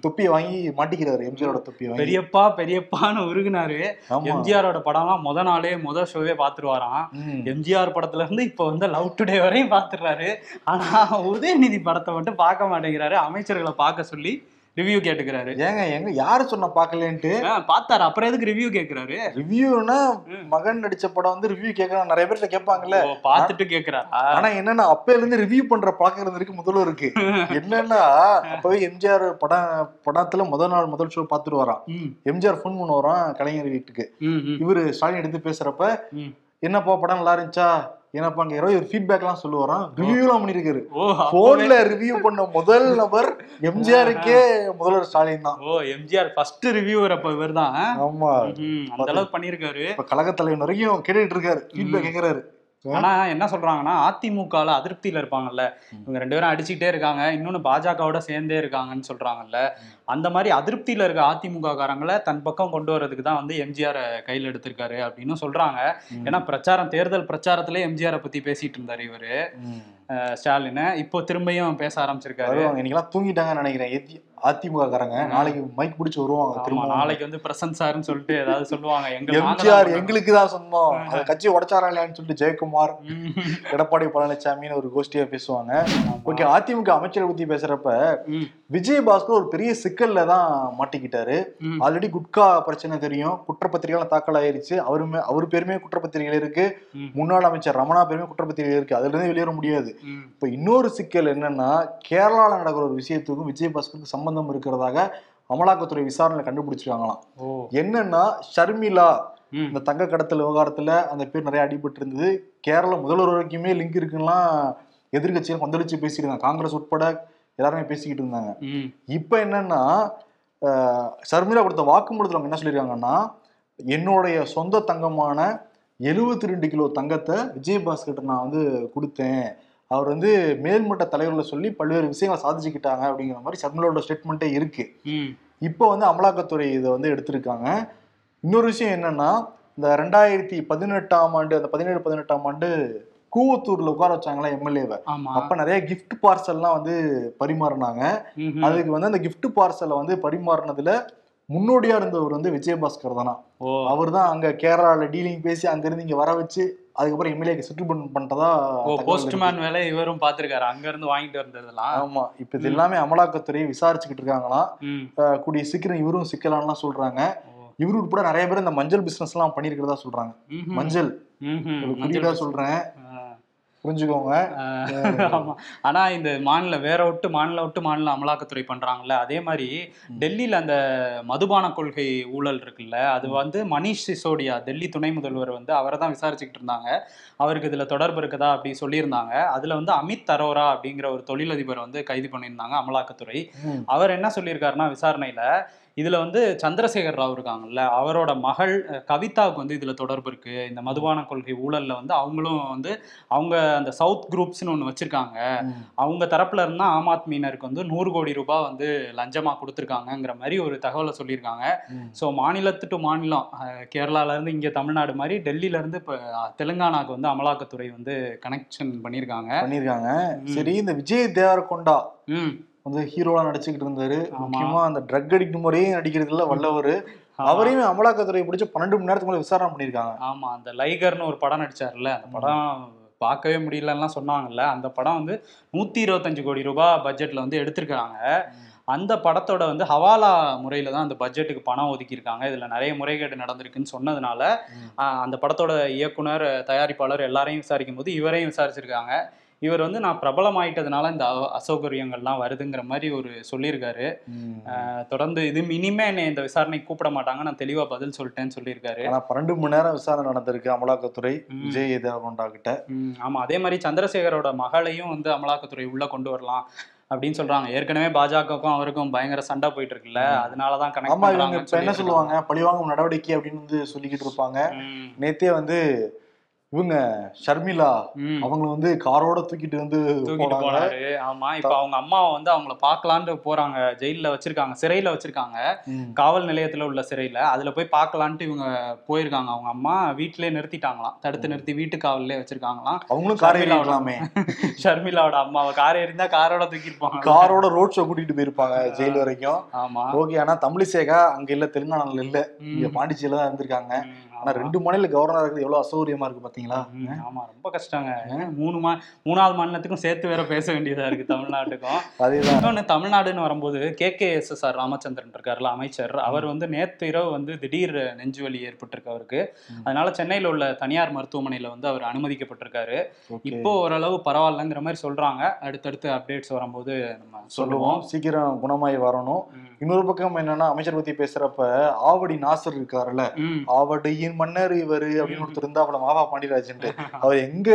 தொப்பியை 0.05 0.29
வாங்கி 0.35 0.59
மாட்டிக்கிறாரு 0.79 1.23
எம்ஜிஆரோட 1.31 1.61
தொப்பியை 1.69 1.89
வாங்கி 1.89 2.03
பெரியப்பா 2.03 2.43
பெரியப்பான்னு 2.59 3.23
உருகுனாரு 3.31 3.79
எம்ஜிஆரோட 4.33 4.81
படம்லாம் 4.89 5.25
முத 5.29 5.43
நாளே 5.49 5.73
முத 5.87 6.05
ஷோவே 6.13 6.35
பாத்துருவாராம். 6.43 7.03
எம்ஜிஆர் 7.53 7.97
படத்துல 7.97 8.27
இருந்து 8.27 8.45
இப்ப 8.51 8.67
வந்து 8.71 8.89
லவ் 8.97 9.15
டுடே 9.21 9.39
வரையும் 9.47 9.73
பாத்துடுறாரு 9.75 10.29
ஆனா 10.73 10.91
உதயநிதி 11.33 11.81
படத்தை 11.89 12.13
மட்டும் 12.19 12.43
பார்க்க 12.45 12.73
மாட்டேங்கிறாரு 12.73 13.19
அமைச்சர்களை 13.27 13.75
பார்க்க 13.85 14.13
சொல்லி 14.13 14.35
ரிவ்யூ 14.77 14.99
கேட்டுக்கிறாரு. 14.99 15.51
ஏங்க 15.67 15.83
எங்க 15.97 16.11
யாரு 16.17 16.45
சொன்ன 16.51 16.69
பாக்கலன்ட்டு 16.77 17.33
பார்த்தாரு. 17.69 18.03
அப்புறம் 18.07 18.29
எதுக்கு 18.31 18.49
ரிவ்யூ 18.49 18.69
கேக்குறாரு? 18.71 19.17
ரிவ்யூனா. 19.37 19.99
மகன் 20.55 20.83
நடிச்ச 20.85 21.07
படம் 21.13 21.35
வந்து 21.35 21.51
ரிவ்யூ 21.53 21.73
கேட்கலாம் 21.73 22.11
நிறைய 22.13 22.27
பேர்ட்ட 22.27 22.49
கேட்பாங்கல்ல. 22.55 22.99
ஓ, 23.05 23.13
பார்த்துட்டு 23.27 23.67
கேக்குறாரா? 23.67 24.03
ஆனா 24.33 24.49
என்னன்னா 24.61 24.87
அப்பையில 24.95 25.21
இருந்து 25.21 25.41
ரிவ்யூ 25.43 25.65
பண்ற 25.65 25.91
பழக்கம் 25.95 26.25
இருந்திருக்கு 26.25 26.59
முதல்வருக்கு 26.61 27.11
என்னன்னா 27.59 28.01
அப்பவே 28.55 28.79
எம்ஜிஆர் 28.89 29.27
படம் 29.39 29.71
படத்துல 30.07 30.49
முதல் 30.49 30.73
நாள் 30.75 30.93
முதல் 30.95 31.13
ஷோ 31.15 31.25
பாத்துட்டு 31.31 31.63
வரான் 31.63 31.83
எம்ஜிஆர் 32.31 32.61
ஃபோன் 32.61 32.79
பண்ண 32.79 32.95
வரான் 32.99 33.25
கலைஞர் 33.39 33.75
வீட்டுக்கு. 33.75 34.07
இவரு 34.63 34.83
ஸ்டாலின் 34.93 35.21
எடுத்து 35.21 35.47
பேசுறப்ப. 35.47 35.85
என்னப்பா 36.63 36.93
படம் 36.97 37.19
நல்லா 37.19 37.35
இருந்துச்சா? 37.37 37.69
என்னப்பா 38.15 38.43
அங்க 38.43 38.61
ஒரு 38.61 38.89
ஃபீட்பேக் 38.91 39.19
எல்லாம் 39.19 39.39
சொல்லுவாராம் 39.43 40.01
ரிவ்யூ 40.01 40.19
எல்லாம் 40.19 40.49
பண்ணிருக்காரு. 40.49 40.83
ஓ 40.91 41.11
அப்பவே- 41.11 41.31
போன்ல 41.33 41.75
ரிவ்யூ 41.85 42.21
பண்ண 42.23 42.45
முதல் 42.53 42.95
நபர் 42.95 43.37
எம்ஜிஆருக்கே 43.61 44.39
முதல்வர் 44.77 45.05
ஸ்டாலின் 45.05 45.41
தான். 45.41 45.59
ஓ 45.61 45.81
எம்ஜிஆர் 45.81 46.29
ஃபர்ஸ்ட் 46.35 46.67
ரிவ்யூவர் 46.67 47.11
அப்ப 47.11 47.31
இவர்தான். 47.31 47.99
ஆமா. 48.01 48.57
ம், 48.59 48.91
அந்த 48.91 49.11
அளவுக்கு 49.11 49.39
பண்ணிருக்காரு 49.39 49.89
இப்ப 49.89 50.05
கழக 50.05 50.33
தலைவர் 50.33 50.67
வரைக்கும் 50.67 51.05
கேட்டுட்டு 51.09 51.37
இருக்காரு. 51.37 51.63
ஃபீட்பேக் 51.75 52.07
கேக்குறாரு. 52.09 52.41
ஆனா 52.85 53.27
என்ன 53.27 53.45
சொல்றாங்கன்னா 53.45 53.95
அதிமுகல 54.11 54.71
அதிருப்தியில 54.71 55.21
இருப்பாங்கல்ல. 55.21 55.71
இவங்க 56.01 56.19
ரெண்டு 56.19 56.41
பேரும் 56.41 56.51
அடிச்சுக்கிட்டே 56.51 56.89
இருக்காங்க. 56.89 57.23
இன்னொன்னு 57.33 57.61
பாஜகவோட 57.65 58.17
சேர்ந்தே 58.19 58.59
இருக்காங்கன்னு 58.59 59.03
சொல்றாங்கல்ல. 59.15 59.71
அந்த 60.05 60.31
மாதிரி 60.31 60.57
அதிருப்தியில 60.57 61.05
இருக்க 61.05 61.23
அதிமுக 61.23 61.73
காரங்களை 61.73 62.23
தன் 62.23 62.43
பக்கம் 62.43 62.71
கொண்டு 62.71 62.97
வரதுக்கு 62.97 63.23
தான் 63.23 63.35
வந்து 63.35 63.57
எம்ஜிஆர் 63.57 64.23
கையில் 64.23 64.53
எடுத்திருக்காரு 64.53 65.11
அப்படின்னு 65.11 65.35
சொல்றாங்க. 65.41 65.95
ஏன்னா 66.25 66.45
பிரச்சாரம் 66.45 66.89
தேர்தல் 66.89 67.27
பிரச்சாரத்திலே 67.27 67.83
எம்ஜிஆரை 67.89 68.19
பத்தி 68.19 68.41
பேசிட்டு 68.41 68.75
இருந்தாரு 68.79 69.01
இவரு. 69.01 69.45
ஸ்டாலின். 70.33 70.93
இப்போ 70.95 71.21
திரும்பியும் 71.21 71.77
பேச 71.77 72.03
ஆரம்பிச்சிருக்காரு. 72.03 72.65
இன்னைக்கெல்லாம் 72.77 73.09
தூங்கிட்டாங்கன்னு 73.17 73.55
நினைக்கிறேன். 73.55 74.01
ஏத்தி- 74.01 74.33
அதிமுக 74.45 74.79
காரங்க 74.79 75.27
நாளைக்கு 75.27 75.73
மைக் 75.77 75.95
பிடிச்சு 76.01 76.21
வருவாங்க. 76.21 76.61
திரும்ப 76.61 76.87
நாளைக்கு 76.87 77.29
வந்து 77.31 77.41
பிரசன்ட் 77.49 77.81
சார்னு 77.83 78.01
சொல்லிட்டு 78.01 78.35
ஏதாவது 78.35 78.67
சொல்லுவாங்க. 78.67 79.09
எங்க 79.09 79.33
எம்ஜிஆர். 79.39 79.97
எங்களுக்கு 79.97 80.33
தான் 80.33 80.49
சொந்தம். 80.49 80.91
அந்த 80.91 81.23
கட்சியை 81.23 81.57
உடைச்சாரா 81.57 81.89
இல்லையான்னு 81.91 82.13
சொல்லிட்டு 82.13 82.47
ஜெயக்குமார். 82.47 82.95
எடப்பாடி 83.71 84.09
பழனிசாமின்னு 84.15 84.75
ஒரு 84.75 84.91
கோஷ்டியா 84.97 85.39
பேசுவாங்க. 85.39 85.87
ஓகே 86.25 86.45
அதிமுக 86.45 86.91
அமைச்சரை 86.91 87.29
பத்தி 87.29 87.45
பேசுறப்ப 87.45 88.17
விஜயபாஸ்கர் 88.71 89.39
ஒரு 89.39 89.49
பெரிய 89.49 89.71
சிக்கல்ல 89.83 90.21
தான் 90.27 90.51
மாட்டிக்கிட்டாரு. 90.79 91.37
ஆல்ரெடி 91.85 92.09
குட்கா 92.15 92.47
பிரச்சனை 92.61 92.99
தெரியும். 92.99 93.35
குற்றப்பத்திரிகைலாம் 93.49 94.13
தாக்கல் 94.13 94.39
ஆயிருச்சு 94.41 94.75
அவருமே 94.87 95.19
அவர் 95.31 95.47
பேருமே 95.47 95.77
குற்றப்பத்திரிகைகள் 95.77 96.41
இருக்கு. 96.41 96.65
முன்னாள் 97.19 97.49
அமைச்சர் 97.49 97.79
ரமணா 97.81 98.03
பேருமே 98.07 98.27
குற்றப்பத்திரிகை 98.31 98.79
இருக்கு. 98.81 98.97
அதுல 98.97 99.13
இருந்து 99.13 99.33
வெளியேற 99.33 99.53
முடியாது. 99.53 99.91
இப்ப 100.33 100.49
இன்னொரு 100.49 100.91
சிக்கல் 100.91 101.29
என்னன்னா 101.35 101.71
கேரளால 102.09 102.51
நடக்கிற 102.63 102.85
ஒரு 102.89 102.97
விஷயத்துக்கும் 103.03 103.51
விஜயபாஸ்கருக்கு 103.53 104.15
சம்பந்தம் 104.15 104.51
இருக்கிறதாக 104.55 105.07
அமலாக்கத்துறை 105.51 106.03
விசாரணையில 106.11 106.47
கண்டுபிடிச்சிருக்காங்களாம். 106.47 107.23
என்னன்னா 107.81 108.25
ஷர்மிளா. 108.55 109.09
இந்த 109.67 109.81
தங்க 109.89 110.05
கடத்தல் 110.07 110.45
விவகாரத்துல 110.45 110.91
அந்த 111.11 111.25
பேர் 111.33 111.47
நிறைய 111.49 111.67
அடிபட்டு 111.67 112.01
இருந்தது 112.01 112.29
கேரள 112.61 112.93
முதல்வர் 112.97 113.33
வரைக்குமே 113.33 113.73
லிங்க் 113.81 114.01
இருக்குலாம் 114.01 114.49
எதிர்கட்சிகள் 115.13 115.63
கொந்தளிச்சு 115.63 116.03
பேசியிருந்தாங்க 116.03 116.45
காங்கிரஸ் 116.47 116.77
உட்பட 116.79 117.05
எல்லாருமே 117.59 117.85
பேசிக்கிட்டு 117.89 118.23
இருந்தாங்க. 118.23 118.53
இப்ப 119.17 119.33
என்னன்னா 119.45 119.81
அஹ், 120.63 121.09
ஷர்மிளா 121.29 121.63
கொடுத்த 121.63 121.83
வாக்குமூலத்துல 121.89 122.37
அவங்க 122.37 122.49
என்ன 122.49 122.59
சொல்லியிருக்காங்கன்னா 122.61 123.15
என்னுடைய 123.79 124.37
சொந்த 124.53 124.85
தங்கமான 124.87 125.39
எழுபத்தி 126.01 126.51
ரெண்டு 126.51 126.67
கிலோ 126.69 126.85
தங்கத்தை 126.95 127.37
விஜயபாஸ்கர்ட்ட 127.57 128.25
நான் 128.29 128.45
வந்து 128.45 128.63
கொடுத்தேன் 128.95 129.45
அவர் 129.91 130.09
வந்து 130.11 130.31
மேல்மட்ட 130.63 131.05
தலைவர்களை 131.09 131.45
சொல்லி 131.47 131.69
பல்வேறு 131.73 132.07
விஷயங்களை 132.09 132.39
சாதிச்சுக்கிட்டாங்க 132.43 133.05
அப்படிங்கிற 133.09 133.41
மாதிரி 133.43 133.61
ஷர்மிளாவோட 133.63 134.03
ஸ்டேட்மெண்ட்டே 134.05 134.49
இருக்கு. 134.53 134.85
இப்போ 135.63 135.85
வந்து 135.89 136.07
அமலாக்கத்துறை 136.09 136.67
இதை 136.73 136.89
வந்து 136.91 137.13
எடுத்திருக்காங்க 137.13 137.69
இன்னொரு 138.45 138.67
விஷயம் 138.67 138.95
என்னன்னா 138.97 139.29
இந்த 139.79 139.89
ரெண்டாயிரத்தி 140.01 140.57
பதினெட்டாம் 140.71 141.35
ஆண்டு 141.35 141.55
அந்த 141.57 141.69
பதினேழு 141.71 142.01
பதினெட்டாம் 142.03 142.47
ஆண்டு 142.47 142.69
கூவத்தூர்ல 143.35 143.93
உட்கார 143.95 144.11
வச்சாங்களா 144.17 144.49
எம்எல்ஏவை. 144.57 144.99
அப்ப 145.39 145.55
நிறைய 145.63 145.77
gift 145.91 146.13
பார்சல்லாம் 146.25 146.77
வந்து 146.79 146.95
பரிமாறினாங்க. 147.43 148.03
அதுக்கு 148.69 148.97
வந்து 148.97 149.11
அந்த 149.11 149.21
gift 149.27 149.47
பார்சலை 149.59 149.97
வந்து 150.01 150.17
பரிமாறினதுல 150.27 150.93
முன்னோடியா 151.49 151.97
இருந்தவர் 152.01 152.35
வந்து 152.37 152.51
விஜயபாஸ்கர் 152.55 153.19
தானா. 153.19 153.33
அவர் 153.93 154.11
தான் 154.17 154.31
அங்க 154.35 154.49
கேரளால 154.63 155.09
டீலிங் 155.15 155.43
பேசி 155.47 155.65
அங்க 155.73 155.85
இருந்து 155.89 156.05
இங்க 156.07 156.19
வர 156.21 156.33
வச்சு 156.39 156.63
அதுக்கப்புறம் 156.99 157.33
எம்எல்ஏக்கு 157.35 157.67
செட்டில்மெண்ட் 157.69 158.13
பண்ணிட்டதா 158.15 158.49
போஸ்ட்மேன் 159.09 159.61
வேலை 159.65 159.81
இவரும் 159.93 160.21
பாத்துருக்காரு 160.25 160.67
அங்க 160.71 160.87
இருந்து 160.91 161.11
வாங்கிட்டு 161.13 161.43
வந்ததெல்லாம். 161.43 161.95
ஆமா. 162.05 162.25
இப்ப 162.43 162.59
இது 162.59 162.71
எல்லாமே 162.73 162.97
அமலாக்கத்துறை 163.05 163.65
விசாரிச்சுக்கிட்டு 163.73 164.23
இருக்காங்களாம் 164.23 165.41
கூடிய 165.47 165.65
சீக்கிரம் 165.73 166.03
இவரும் 166.05 166.31
சிக்கலாம்லாம் 166.33 166.83
சொல்றாங்க. 166.85 167.21
இவரு 167.83 168.01
உட்பட 168.01 168.23
நிறைய 168.31 168.45
பேர் 168.49 168.65
இந்த 168.65 168.75
மஞ்சள் 168.81 169.07
பிசினஸ் 169.07 169.35
எல்லாம் 169.37 169.55
பண்ணிருக்கிறதா 169.55 169.99
சொல்றாங்க. 170.07 170.33
மஞ்சள். 170.79 171.13
குறியீடா 172.03 172.33
சொல்றேன். 172.43 172.79
புரிஞ்சுக்கோங்க. 173.85 174.35
ஆமா. 175.39 175.55
ஆனா 175.83 176.03
இந்த 176.09 176.31
மாநில 176.41 176.77
வேற 176.79 177.01
விட்டு 177.05 177.31
மாநில 177.31 177.63
விட்டு 177.63 177.81
மாநில 177.81 178.15
அமலாக்கத்துறை 178.17 178.65
பண்றாங்கல்ல 178.69 179.17
அதே 179.17 179.41
மாதிரி 179.41 179.69
டெல்லியில 180.19 180.59
அந்த 180.63 180.77
மதுபான 181.25 181.73
கொள்கை 181.73 182.07
ஊழல் 182.37 182.61
இருக்குல்ல 182.61 182.99
அது 183.09 183.29
வந்து 183.31 183.61
மணிஷ் 183.75 184.07
சிசோடியா 184.09 184.57
டெல்லி 184.65 184.89
துணை 184.89 185.13
முதல்வர் 185.13 185.51
வந்து 185.51 185.73
அவரை 185.75 185.99
தான் 185.99 186.15
விசாரிச்சுக்கிட்டு 186.15 186.61
இருந்தாங்க. 186.63 186.89
அவருக்கு 187.37 187.71
இதுல 187.71 187.87
தொடர்பு 187.87 188.21
இருக்குதா 188.23 188.51
அப்படி 188.53 188.75
சொல்லியிருந்தாங்க. 188.81 189.33
அதுல 189.57 189.75
வந்து 189.75 189.93
அமித் 189.93 190.35
அரோரா 190.37 190.67
அப்படிங்கிற 190.75 191.07
ஒரு 191.11 191.23
தொழிலதிபர் 191.23 191.85
வந்து 191.87 192.03
கைது 192.03 192.29
பண்ணியிருந்தாங்க 192.29 192.77
அமலாக்கத்துறை. 192.83 193.39
அவர் 193.87 194.11
என்ன 194.11 194.31
சொல்லியிருக்காருன்னா 194.37 194.89
விசாரணையில 194.89 195.43
இதுல 195.97 196.17
வந்து 196.21 196.41
சந்திரசேகர் 196.63 197.19
ராவ் 197.19 197.35
இருக்காங்கல்ல 197.35 197.83
அவரோட 197.99 198.31
மகள் 198.41 198.73
கவிதாவுக்கு 199.11 199.63
வந்து 199.63 199.77
இதுல 199.79 199.93
தொடர்பு 199.95 200.29
இருக்கு 200.31 200.55
இந்த 200.71 200.81
மதுபான 200.83 201.25
கொள்கை 201.29 201.55
ஊழல்ல 201.65 201.93
வந்து 202.01 202.15
அவங்களும் 202.15 202.59
வந்து 202.73 202.93
அவங்க 203.31 203.55
அந்த 203.77 203.91
சவுத் 203.99 204.27
குரூப்ஸ்னு 204.33 204.73
ஒன்று 204.73 204.89
வச்சிருக்காங்க. 204.89 205.37
அவங்க 205.97 206.27
தரப்புல 206.27 206.65
இருந்தா 206.67 206.89
ஆம் 206.97 207.11
ஆத்மியினருக்கு 207.15 207.71
வந்து 207.71 207.85
நூறு 207.93 208.11
கோடி 208.11 208.33
ரூபாய் 208.33 208.67
வந்து 208.67 208.89
லஞ்சமா 209.19 209.55
கொடுத்துருக்காங்கங்கிற 209.61 210.35
மாதிரி 210.37 210.59
ஒரு 210.59 210.77
தகவலை 210.85 211.15
சொல்லியிருக்காங்க. 211.21 211.65
ஸோ 212.15 212.27
மாநிலத்து 212.41 212.89
டு 212.89 212.99
மாநிலம் 212.99 213.49
இருந்து 214.35 214.57
இங்க 214.57 214.71
தமிழ்நாடு 214.73 215.15
மாதிரி 215.15 215.37
டெல்லியில 215.49 215.81
இருந்து 215.81 216.01
இப்போ 216.03 216.17
தெலுங்கானாக்கு 216.59 217.17
வந்து 217.17 217.33
அமலாக்கத்துறை 217.33 217.89
வந்து 217.93 218.15
கனெக்ஷன் 218.45 218.95
பண்ணியிருக்காங்க 219.05 219.51
பண்ணிருக்காங்க 219.63 220.11
ம். 220.43 220.55
சரி 220.55 220.75
இந்த 220.83 220.95
விஜய் 221.01 221.35
தேவரகொண்டா 221.41 221.99
வந்து 222.87 223.03
ஹீரோவா 223.13 223.43
நடிச்சுக்கிட்டு 223.47 223.87
இருந்தாரு. 223.87 224.17
முக்கியமா 224.41 224.81
அந்த 224.89 225.01
ட்ரக் 225.11 225.31
அடிக்ட் 225.37 225.63
முறையே 225.67 225.87
நடிக்கிறதுல 225.97 226.45
வல்லவர். 226.51 226.95
அவரையும் 227.45 227.87
அமலாக்கத்துறை 227.91 228.43
பிடிச்சு 228.49 228.67
பன்னெண்டு 228.73 228.97
மணி 228.97 229.09
நேரத்துக்கு 229.09 229.31
மேல 229.31 229.45
விசாரணை 229.45 229.69
பண்ணிருக்காங்க 229.71 230.13
ஆமா 230.27 230.49
அந்த 230.57 230.73
லைகர்னு 230.81 231.29
ஒரு 231.31 231.39
படம் 231.45 231.63
நடிச்சார்ல. 231.63 232.11
அந்த 232.19 232.29
படம் 232.35 232.67
பார்க்கவே 233.21 233.57
முடியலலாம் 233.65 234.15
சொன்னாங்கல்ல. 234.17 234.63
அந்த 234.75 234.89
படம் 234.99 235.19
வந்து 235.21 235.35
நூத்தி 235.75 236.01
இருபத்தஞ்சு 236.07 236.43
கோடி 236.49 236.63
ரூபாய் 236.69 237.03
பட்ஜெட்ல 237.07 237.45
வந்து 237.45 237.61
எடுத்திருக்காங்க 237.63 238.19
அந்த 238.95 239.13
படத்தோட 239.27 239.63
வந்து 239.71 239.85
ஹவாலா 239.91 240.31
முறையில 240.63 240.91
தான் 240.95 241.07
அந்த 241.07 241.17
பட்ஜெட்டுக்கு 241.23 241.63
பணம் 241.69 241.93
ஒதுக்கியிருக்காங்க. 241.93 242.45
இதுல 242.51 242.67
நிறைய 242.75 242.93
முறைகேடு 243.01 243.43
நடந்திருக்குன்னு 243.43 243.93
சொன்னதுனால 243.95 244.41
அந்த 245.25 245.37
படத்தோட 245.45 245.73
இயக்குனர் 245.99 246.47
தயாரிப்பாளர் 246.71 247.27
எல்லாரையும் 247.29 247.65
விசாரிக்கும் 247.65 247.99
போது 248.01 248.13
இவரையும் 248.21 248.53
விசாரிச்சிருக்காங்க. 248.53 249.15
இவர் 249.63 249.81
வந்து 249.81 250.01
நான் 250.01 250.19
பிரபலமாயிட்டதுனால 250.23 251.11
இந்த 251.13 251.27
அசௌகரியங்கள்லாம் 251.59 252.41
வருதுங்கிற 252.43 252.83
மாதிரி 252.83 253.09
ஒரு 253.11 253.31
சொல்லியிருக்காரு. 253.51 254.07
தொடர்ந்து 255.09 255.47
இது 255.47 255.61
இனிமே 255.69 256.07
என்னை 256.07 256.27
இந்த 256.27 256.43
விசாரணைக்கு 256.43 256.87
கூப்பிட 256.87 257.11
மாட்டாங்க. 257.11 257.43
நான் 257.43 257.61
தெளிவா 257.63 257.85
பதில் 257.85 258.17
சொல்லிட்டேன்னு 258.19 258.57
சொல்லியிருக்காரு. 258.59 259.05
ஆனா 259.07 259.21
பன்னெண்டு 259.29 259.57
மணி 259.57 259.75
நேரம் 259.77 259.93
விசாரணை 259.93 260.33
நடந்திருக்கு 260.33 260.71
அமலாக்கத்துறை. 260.77 261.35
விஜய் 261.65 261.95
தேவரகொண்டா 261.97 262.51
கிட்ட 262.51 262.85
ம், 262.89 263.15
ஆமா. 263.27 263.41
அதே 263.47 263.59
மாதிரி 263.59 263.89
சந்திரசேகரோட 263.89 264.55
மகளையும் 264.55 265.09
வந்து 265.09 265.31
அமலாக்கத்துறை 265.31 265.85
உள்ள 265.85 266.07
கொண்டு 266.07 266.31
வரலாம் 266.31 266.67
அப்படின்னு 267.11 267.39
சொல்றாங்க. 267.39 267.69
ஏற்கனவே 267.69 268.07
பாஜகவுக்கும் 268.19 268.75
அவருக்கும் 268.75 269.11
பயங்கர 269.11 269.41
சண்டை 269.41 269.71
போயிட்டு 269.71 269.95
இருக்குல்ல 269.95 270.21
அதனாலதான் 270.45 270.93
இப்ப 271.15 271.79
என்ன. 271.79 271.93
சொல்லுவாங்க? 271.93 272.43
பழிவாங்கும் 272.43 272.87
நடவடிக்கை 272.87 273.37
அப்படின்னு 273.37 273.63
வந்து 273.65 273.81
சொல்லிக்கிட்டு 273.95 274.27
இருப்பாங்க. 274.29 274.59
நேத்தே 275.21 275.51
வந்து 275.53 275.79
இவங்க 276.75 276.95
ஷர்மிளா. 277.43 277.91
அவங்கள 278.45 278.69
வந்து 278.69 278.91
காரோட 279.05 279.39
தூக்கிட்டு 279.49 279.77
வந்து 279.77 279.99
தூக்கிட்டு 280.21 280.57
போனாரு. 280.65 281.01
ஆமா 281.29 281.49
இப்ப 281.59 281.75
அவங்க 281.77 281.97
அம்மாவை 281.97 282.33
வந்து 282.33 282.51
அவங்கள 282.51 282.75
பார்க்கலான்ட்டு 282.85 283.35
போறாங்க. 283.47 283.79
ஜெயில்ல 284.01 284.33
வச்சிருக்காங்க 284.35 284.75
சிறையில 284.83 285.13
வச்சிருக்காங்க. 285.15 285.59
காவல் 286.13 286.49
நிலையத்துல 286.51 286.89
உள்ள 286.91 287.03
சிறையில. 287.11 287.39
அதுல 287.53 287.71
போய் 287.71 287.89
பார்க்கலான்ட்டு 287.97 288.49
இவங்க 288.49 288.67
போயிருக்காங்க. 289.09 289.51
அவங்க 289.55 289.69
அம்மா 289.69 289.95
வீட்டிலே 290.21 290.51
நிறுத்திட்டாங்களாம். 290.51 291.17
தடுத்து 291.21 291.53
நிறுத்தி 291.53 291.73
வீட்டு 291.73 291.99
காவல்லே 291.99 292.39
வச்சிருக்காங்களாம். 292.41 293.01
அவங்களும் 293.09 293.43
காரை 293.45 293.61
ஷர்மிளா 293.61 293.79
ஏறிக்கலாமே 293.79 294.17
ஷர்மிளாவோட 294.85 295.37
அம்மாவை 295.45 295.73
கார் 295.75 296.03
இருந்தா 296.03 296.27
காரோட 296.37 296.65
தூக்கிருப்பாங்க 296.73 297.23
காரோட 297.31 297.67
ரோட் 297.77 297.97
ஷோ 297.97 298.05
கூட்டிட்டு 298.09 298.39
போயிருப்பாங்க 298.39 298.77
ஜெயில் 298.99 299.21
வரைக்கும். 299.23 299.61
ஆமா. 299.83 300.05
ஓகே 300.21 300.39
ஆனா 300.45 300.55
தமிழிசேகா 300.67 301.21
அங்க 301.37 301.51
இல்ல 301.53 301.69
தெலுங்கானால 301.75 302.23
இல்ல. 302.27 302.39
இங்க 302.75 302.91
பாண்டிச்சேரியில 302.97 303.39
தான் 303.39 303.49
இருந்திருக்காங்க. 303.49 303.95
ஆனா. 304.45 304.61
ரெண்டு 304.61 304.81
மாநில 304.81 305.09
கவர்னர் 305.09 305.43
இருக்கிறது 305.43 305.71
எவ்வளவு 305.71 305.85
அசௌகரியமா 305.85 306.31
இருக்கு 306.31 306.49
பாத்தீங்களா? 306.49 306.79
ஆமா 307.09 307.43
ரொம்ப 307.53 307.71
கஷ்டங்க. 307.71 308.55
மூணு 308.55 308.79
மா 308.79 308.99
மூணாவது 309.25 309.55
மாநிலத்துக்கும் 309.55 310.03
சேர்த்து 310.05 310.29
வேற 310.29 310.45
பேச 310.45 310.73
வேண்டியதா 310.73 311.07
இருக்கு 311.07 311.35
தமிழ்நாட்டுக்கும். 311.35 312.01
அதேதான். 312.19 312.53
இன்னொன்னு 312.55 312.83
தமிழ்நாடுன்னு 312.95 313.41
வரும்போது 313.41 313.95
K 313.95 314.15
K 314.15 314.33
S 314.33 314.51
S 314.51 314.67
R 314.67 314.75
Ramachandran 314.75 315.31
இருக்காருல்ல 315.31 315.63
அமைச்சர். 315.63 316.19
அவர் 316.19 316.45
வந்து 316.45 316.69
நேத்து 316.69 317.07
இரவு 317.07 317.31
வந்து 317.31 317.59
திடீர் 317.59 318.15
நெஞ்சு 318.15 318.43
வலி 318.43 318.67
ஏற்பட்டிருக்கு 318.67 319.09
அவருக்கு. 319.09 319.57
அதனால 319.85 320.13
சென்னையில 320.13 320.49
உள்ள 320.49 320.73
தனியார் 320.73 321.13
மருத்துவமனையில 321.15 321.69
வந்து 321.69 321.89
அவர் 321.89 322.03
அனுமதிக்கப்பட்டிருக்காரு. 322.03 323.05
இப்போ 323.43 323.73
ஓரளவு 323.73 324.21
பரவாயில்லங்கிற 324.25 324.81
மாதிரி 324.81 324.97
சொல்றாங்க. 325.03 325.59
அடுத்தடுத்து 325.59 326.11
அப்டேட்ஸ் 326.11 326.53
வரும்போது 326.53 327.17
நம்ம 327.19 327.43
சொல்லுவோம். 327.47 328.01
சீக்கிரம் 328.01 328.61
குணமாயி 328.63 328.97
வரணும். 329.07 329.41
இன்னொரு 329.79 330.05
பக்கம் 330.07 330.37
என்னன்னா 330.37 330.57
அமைச்சர் 330.57 330.95
பத்தி 330.95 331.13
பேசுறப்ப 331.13 331.63
ஆவடி 332.07 332.37
நாசர் 332.37 332.79
இருக்காருல்ல. 332.79 333.23
ஆவடியின் 333.67 334.34
மன்னர் 334.41 334.75
இவரு 334.85 335.11
அப்படின்னு 335.21 335.47
ஒருத்தர் 335.47 335.65
இருந்தா 335.65 335.85
அவள 335.85 335.99
மாவா 336.05 336.23
பாண்டியராஜன்ட்டு. 336.33 336.91
அவர் 337.23 337.39
எங்க 337.49 337.71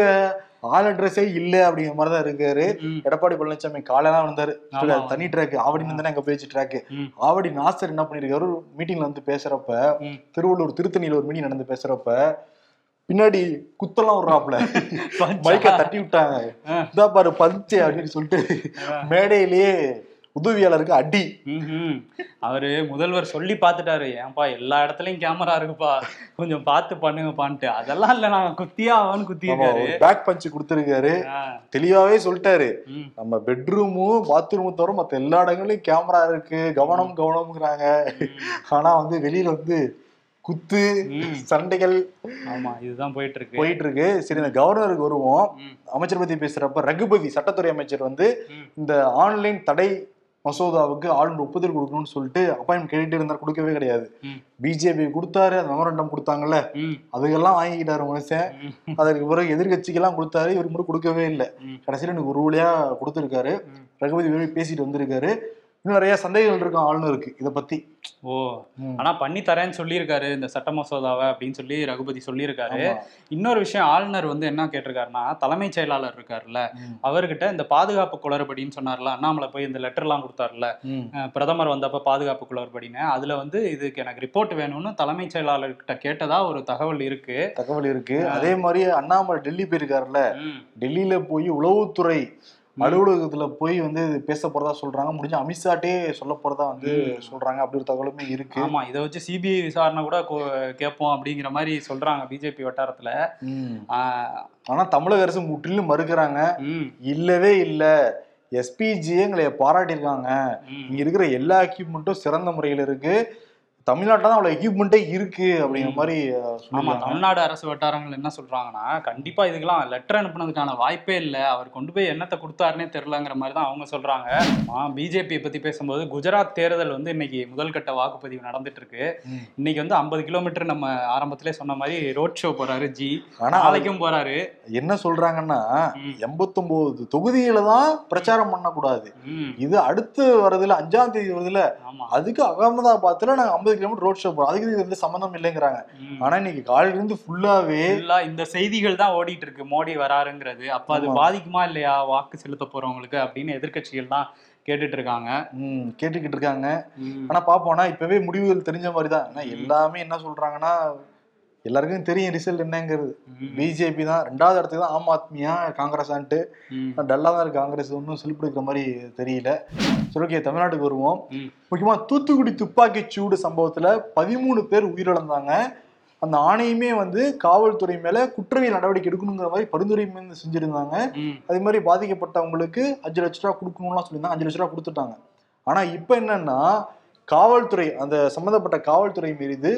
ஆள் 0.75 0.87
அட்ரஸே 0.89 1.23
இல்ல 1.39 1.55
அப்படிங்கிற 1.67 1.97
மாதிரி 1.99 2.13
தான் 2.13 2.25
இருக்காரு. 2.25 2.65
எடப்பாடி 3.07 3.35
பழனிசாமி 3.39 3.81
காலையெல்லாம் 3.89 4.27
வந்தாரு. 4.27 4.53
தனி 5.11 5.25
ட்ராக் 5.33 5.55
ஆவடி 5.65 5.85
இருந்தானே 5.87 6.11
அங்க 6.11 6.23
போயிடுச்சு 6.25 6.51
ட்ராக். 6.53 6.77
ஆவடி 7.27 7.51
நாசர் 7.59 7.93
என்ன 7.93 8.05
பண்ணிருக்காரு? 8.09 8.49
மீட்டிங்ல 8.79 9.07
வந்து 9.09 9.23
பேசுறப்ப. 9.31 9.71
திருவள்ளூர் 10.35 10.77
திருத்தணியில 10.79 11.19
ஒரு 11.19 11.27
மீட்டிங் 11.29 11.47
நடந்து 11.47 11.71
பேசுறப்ப 11.73 12.17
பின்னாடி 13.09 13.39
குத்தெல்லாம் 13.81 14.17
விடுறாப்புல. 14.19 14.57
பஞ்சா. 15.19 15.43
மைக்க 15.45 15.69
தட்டி 15.77 15.97
விட்டாங்க. 16.01 16.35
இதா 16.93 17.05
பாரு 17.15 17.31
பஞ்சு 17.39 17.77
அப்படின்னு 17.85 18.13
சொல்லிட்டு 18.15 18.39
மேடையிலேயே 19.11 19.73
உதவியாளருக்கு 20.39 20.95
அடி. 21.01 21.23
அவரு 22.47 22.69
முதல்வர் 22.89 23.31
சொல்லி 23.33 23.55
பார்த்துட்டாரு. 23.63 24.07
ஏன்பா 24.23 24.43
எல்லா 24.57 24.77
இடத்துலயும் 24.83 25.21
கேமரா 25.23 25.55
இருக்குப்பா. 25.59 25.93
கொஞ்சம் 26.39 26.65
பார்த்து 26.69 26.95
பண்ணுங்கப்பான்ட்டு. 26.95 27.69
அதெல்லாம் 27.79 28.13
இல்ல 28.15 28.27
நாங்க 28.35 28.51
குத்தியா 28.63 28.95
அவன் 29.05 29.27
குத்திருக்காரு. 29.29 29.85
பேக் 30.03 30.25
பஞ்சு 30.27 30.49
கொடுத்துருக்காரு. 30.55 31.13
தெளிவாவே 31.75 32.19
சொல்லிட்டாரு. 32.25 32.69
நம்ம 33.19 33.41
பெட்ரூமும் 33.47 34.27
பாத்ரூமும் 34.31 34.77
தவிர 34.81 34.97
மத்த 34.99 35.21
எல்லா 35.23 35.41
இடங்களையும் 35.47 35.87
கேமரா 35.89 36.21
இருக்கு. 36.33 36.61
கவனம் 36.81 37.17
கவனம்ங்கிறாங்க. 37.21 37.87
ஆனா 38.77 38.91
வந்து 39.01 39.17
வெளியில 39.27 39.55
வந்து 39.57 39.79
குத்து. 40.45 40.83
சண்டைகள் 41.49 41.95
ஆமா 42.51 42.71
இதுதான் 42.85 43.13
போயிட்டு 43.15 43.37
இருக்கு 43.39 43.59
போயிட்டு 43.59 43.83
இருக்கு 43.83 44.07
சரி 44.27 44.39
இந்த 44.41 44.51
கவர்னருக்கு 44.59 45.07
வருவோம். 45.07 45.47
அமைச்சர் 45.95 46.21
பத்தி 46.21 46.37
பேசுறப்ப 46.43 46.85
ரகுபதி 46.89 47.29
சட்டத்துறை 47.35 47.71
அமைச்சர் 47.75 48.07
வந்து. 48.07 48.27
இந்த 48.79 48.93
ஆன்லைன் 49.23 49.59
தடை 49.67 49.89
மசோதாவுக்கு 50.47 51.07
ஆளுநர் 51.07 51.43
ஒப்புதல் 51.45 51.73
கொடுக்கணும்னு 51.75 52.11
சொல்லிட்டு 52.13 52.41
அப்பாயின்மெண்ட் 52.57 52.91
கேட்டுட்டு 52.91 53.17
இருந்தார் 53.19 53.39
கொடுக்கவே 53.39 53.71
கிடையாது. 53.73 54.05
பிஜேபி 54.63 55.05
கொடுத்தாரு 55.17 55.55
அந்த 55.61 55.71
மெமரண்டம் 55.73 56.11
கொடுத்தாங்கல்ல. 56.13 56.59
அதுக்கெல்லாம் 57.15 57.57
வாங்கிக்கிட்டாரு 57.59 58.05
மனுஷன். 58.11 58.49
அதற்கு 58.95 59.25
பிறகு 59.27 59.55
எதிர்கட்சிக்கெல்லாம் 59.55 60.17
கொடுத்தாரு 60.19 60.51
இவர் 60.55 60.71
மட்டும் 60.71 60.89
கொடுக்கவே 60.91 61.25
இல்லை. 61.25 61.47
கடைசியில 61.87 62.13
எனக்கு 62.15 62.33
ஒரு 62.35 62.43
வழியா 62.47 62.69
கொடுத்துருக்காரு. 63.01 63.53
ரகுபதி 64.03 64.29
விரும்பி 64.29 64.61
பேசிட்டு 64.61 64.85
வந்திருக்காரு. 64.87 65.31
இன்னும் 65.85 65.97
நிறைய 65.97 66.13
சந்தேகங்கள் 66.23 66.61
இருக்கும் 66.61 66.85
ஆளுநருக்கு 66.87 67.29
இதை 67.41 67.51
பத்தி. 67.57 67.77
ஓ 68.29 68.31
ஆனா 69.01 69.11
பண்ணி 69.21 69.41
தரேன்னு 69.41 69.77
சொல்லியிருக்காரு 69.77 70.27
இந்த 70.37 70.47
சட்ட 70.53 70.69
மசோதாவை 70.77 71.25
அப்படின்னு 71.29 71.57
சொல்லி 71.59 71.77
ரகுபதி 71.89 72.21
சொல்லியிருக்காரு. 72.25 72.81
இன்னொரு 73.35 73.59
விஷயம் 73.65 73.87
ஆளுநர் 73.93 74.27
வந்து 74.31 74.45
என்ன 74.51 74.65
கேட்டிருக்காருன்னா 74.73 75.23
தலைமைச் 75.43 75.77
செயலாளர் 75.77 76.17
இருக்காருல்ல. 76.17 76.59
அவர்கிட்ட 77.09 77.51
இந்த 77.55 77.65
பாதுகாப்பு 77.73 78.19
குளறுபடின்னு 78.25 78.77
சொன்னார்ல 78.77 79.13
அண்ணாமலை 79.15 79.49
போய் 79.53 79.67
இந்த 79.69 79.81
லெட்டர்லாம் 79.85 80.25
கொடுத்தாருல 80.25 80.69
பிரதமர் 81.37 81.73
வந்தப்ப 81.75 82.03
பாதுகாப்பு 82.09 82.47
குளறுபடின்னு 82.51 83.03
அதுல 83.15 83.37
வந்து 83.43 83.61
இதுக்கு 83.75 84.03
எனக்கு 84.05 84.25
ரிப்போர்ட் 84.27 84.53
வேணும்னு 84.61 84.93
தலைமைச் 85.01 85.35
செயலாளர்கிட்ட 85.37 85.95
கேட்டதா 86.05 86.39
ஒரு 86.51 86.61
தகவல் 86.71 87.03
இருக்கு. 87.09 87.39
தகவல் 87.61 87.89
இருக்கு. 87.93 88.19
அதே 88.37 88.53
மாதிரி 88.65 88.83
அண்ணாமலை 89.01 89.41
டெல்லி 89.47 89.67
போயிருக்காருல்ல 89.71 90.23
டெல்லியில 90.83 91.23
போய் 91.31 91.49
உளவுத்துறை 91.59 92.21
அலுவலகத்துல 92.85 93.45
போய் 93.59 93.77
வந்து 93.81 94.03
பேச 94.21 94.47
போறதா 94.47 94.73
சொல்றாங்க. 94.81 95.11
முடிஞ்ச 95.17 95.35
அமித்ஷாட்டே 95.41 95.93
சொல்ல 96.11 96.33
போறதா 96.43 96.67
வந்து 96.73 96.93
சொல்றாங்க. 97.29 97.59
அப்படி 97.65 97.79
ஒரு 97.81 97.89
தகவலுமே 97.91 98.29
இருக்கு. 98.29 98.61
ஆமா 98.61 98.81
இதை 98.89 99.01
வச்சு 99.01 99.21
சிபிஐ 99.27 99.63
விசாரணை 99.63 100.03
கூட 100.03 100.19
கேட்போம் 100.77 101.13
அப்படிங்கிற 101.15 101.49
மாதிரி 101.49 101.75
சொல்றாங்க 101.89 102.23
பிஜேபி 102.31 102.65
வட்டாரத்துல. 102.69 103.11
ஆனா 104.69 104.83
தமிழக 104.95 105.21
அரசு 105.21 105.41
முற்றிலும் 105.41 105.91
மறுக்கிறாங்க. 105.91 106.39
இல்லவே 107.13 107.53
இல்ல. 107.59 107.83
எஸ்பிஜியே 108.51 109.19
எங்களை 109.25 109.45
பாராட்டியிருக்காங்க. 109.45 110.29
இங்க 110.87 110.99
இருக்கிற 111.03 111.25
எல்லா 111.39 111.57
எக்யூப்மெண்ட்டும் 111.61 112.21
சிறந்த 112.23 112.51
முறையில் 112.51 112.81
இருக்கு. 112.81 113.15
தமிழ்நாட்டில் 113.89 114.25
தான் 114.25 114.35
அவ்வளவு 114.35 114.55
எக்யூப்மெண்ட்டே 114.55 114.99
இருக்கு 115.13 115.47
அப்படிங்கிற. 115.59 115.93
மாதிரி 115.97 116.15
அஹ், 116.29 116.41
ஆமா 116.41 116.57
சொல்லியிருக்காங்க. 116.61 117.03
தமிழ்நாடு 117.03 117.39
அரசு 117.43 117.65
வட்டாரங்கள் 117.69 118.17
என்ன 118.17 118.29
சொல்றாங்கன்னா 118.35 118.85
கண்டிப்பா 119.07 119.41
இதுக்கெல்லாம் 119.47 119.83
லெட்டர் 119.91 120.19
அனுப்புனதுக்கான 120.19 120.47
வாய்ப்பே 120.79 121.15
இல்லை 121.21 121.43
அவர் 121.51 121.69
கொண்டு 121.73 121.93
போய் 121.93 122.11
என்னத்தை 122.13 122.37
கொடுத்தாருன்னே 122.39 122.87
தெரிலங்கிற 122.93 123.35
மாதிரி 123.37 123.55
தான் 123.55 123.67
அவங்க 123.67 123.85
சொல்றாங்க 123.91 124.27
பிஜேபியை 124.97 125.39
பத்தி 125.41 125.59
பேசும்போது 125.61 125.77
குஜராத் 126.11 126.55
தேர்தல் 126.57 126.95
வந்து 126.95 127.13
இன்னைக்கு 127.15 127.39
முதல் 127.51 127.73
கட்ட 127.73 127.91
வாக்குப்பதிவு 127.97 128.17
நடந்துட்டு 128.47 128.81
இருக்கு. 128.81 129.03
இன்னைக்கு 129.59 129.81
வந்து 129.81 129.97
ஐம்பது 129.99 130.21
கிலோமீட்டர் 130.25 130.47
நம்ம 130.69 130.85
ஆரம்பத்திலே 131.13 131.53
சொன்ன 131.57 131.75
மாதிரி 131.77 131.87
ரோட் 132.17 132.39
ஷோ 132.39 132.51
போறாரு 132.55 132.87
ஜி 132.95 133.09
ஆனா 133.41 133.55
நாளைக்கும் 133.59 134.01
போறாரு 134.01 134.37
என்ன 134.79 134.93
சொல்றாங்கன்னா 135.03 135.59
ம். 135.99 136.15
எண்பத்தொன்பது 136.27 136.77
தொகுதியில 137.13 137.37
தான் 137.67 137.89
பிரச்சாரம் 138.11 138.53
பண்ணக்கூடாது 138.53 139.07
இது 139.59 139.75
அடுத்து 139.85 140.15
வருதுல 140.43 140.77
அஞ்சாம் 140.79 141.13
தேதி 141.13 141.31
வருதுல 141.33 141.61
ஆமா 141.87 142.05
அதுக்கு 142.15 142.41
அகமதாபாத்ல 142.47 143.07
நாங்க 143.33 143.55
ஐம்பது 143.55 143.77
கிலோமீட்டர் 143.79 144.05
ரோட் 144.05 144.21
ஷோ 144.23 144.29
போறோம். 144.29 144.49
அதுக்கு 144.49 144.67
இது 144.67 144.83
எந்த 144.83 144.95
சம்மந்தம் 144.95 145.37
இல்லைங்கிறாங்க. 145.39 145.79
ஆனா 146.21 146.35
இன்னைக்கு 146.35 146.63
காலையில 146.63 146.97
இருந்து 146.97 147.17
ஃபுல்லாவே 147.21 147.81
ஃபுல்லா 147.89 148.17
இந்த 148.23 148.45
செய்திகள் 148.45 148.95
தான் 148.95 149.15
ஓடிட்டு 149.15 149.45
இருக்கு. 149.47 149.65
மோடி 149.65 149.95
வராருங்கிறது. 149.97 150.67
அப்ப 150.69 150.93
அது. 150.93 151.07
பாதிக்குமா 151.19 151.63
இல்லையா? 151.63 151.95
வாக்கு 152.03 152.37
செலுத்த 152.37 152.65
போறவங்களுக்கு 152.65 153.19
அப்படின்னு 153.25 153.57
எதிர்க்கட்சிகள் 153.59 154.13
தான் 154.15 154.27
கேட்டுட்டு 154.65 154.97
இருக்காங்க. 154.97 155.29
ம், 155.59 155.85
கேட்டுக்கிட்டு 155.99 156.35
இருக்காங்க. 156.37 156.67
ஆனா 157.29 157.39
பாப்போம்னா 157.47 157.85
இப்பவே 157.87 158.19
முடிவுகள் 158.19 158.67
தெரிஞ்ச 158.69 158.87
மாதிரி 158.91 159.09
தான். 159.15 159.27
எல்லாமே 159.55 159.99
என்ன 159.99 160.15
சொல்றாங்கன்னா 160.17 160.73
எல்லாருக்கும் 161.65 162.03
தெரியும் 162.03 162.33
ரிசல்ட் 162.33 162.63
என்னங்கிறது. 162.63 163.11
பிஜேபி 163.57 164.03
தான். 164.05 164.23
ரெண்டாவது 164.23 164.57
இடத்துக்கு 164.57 164.83
தான் 164.85 164.95
ஆம் 164.97 165.09
ஆத்மியா 165.09 165.53
காங்கிரஸ் 165.71 166.11
ஆன்ட்டு 166.11 166.37
ம், 166.71 166.91
டல்லா 167.09 167.29
தான் 167.31 167.43
இருக்கு. 167.43 167.59
காங்கிரஸ் 167.59 167.91
ஒன்றும் 167.91 168.21
செலுப்படுக்கிற 168.21 168.63
மாதிரி 168.63 168.83
தெரியல. 169.17 169.49
சரி 170.11 170.25
ஓகே 170.25 170.41
தமிழ்நாட்டுக்கு 170.41 170.87
வருவோம். 170.87 171.19
ம். 171.31 171.49
முக்கியமா 171.69 172.05
தூத்துக்குடி 172.05 172.55
துப்பாக்கி 172.55 173.03
சூடு 173.07 173.37
சம்பவத்துல 173.43 173.87
பதிமூணு 174.15 174.63
பேர் 174.63 174.91
உயிரிழந்தாங்க. 174.91 175.51
அந்த 176.21 176.37
ஆணையமே 176.47 176.95
வந்து 176.95 177.21
காவல்துறை 177.37 177.97
மேல 177.97 178.27
குற்றவியல் 178.27 178.73
நடவடிக்கை 178.73 179.09
எடுக்கணுங்கிற 179.11 179.49
மாதிரி 179.49 179.69
பரிந்துரை 179.69 180.05
செஞ்சிருந்தாங்க. 180.41 180.95
அதே 181.47 181.59
மாதிரி 181.59 181.79
பாதிக்கப்பட்டவங்களுக்கு 181.85 182.83
அஞ்சு 183.01 183.21
லட்ச 183.21 183.41
ரூபா 183.41 183.57
கொடுக்கணும்லாம் 183.59 184.07
சொல்லியிருந்தாங்க. 184.07 184.35
அஞ்சு 184.35 184.47
லட்ச 184.47 184.59
ரூபா 184.59 184.71
கொடுத்துட்டாங்க. 184.73 185.15
ஆனா 185.67 185.81
இப்ப 185.95 186.19
என்னன்னா 186.19 186.57
காவல்துறை 187.33 187.87
அந்த 187.95 188.15
சம்பந்தப்பட்ட 188.35 188.77
காவல்துறை 188.79 189.35
மீது. 189.41 189.71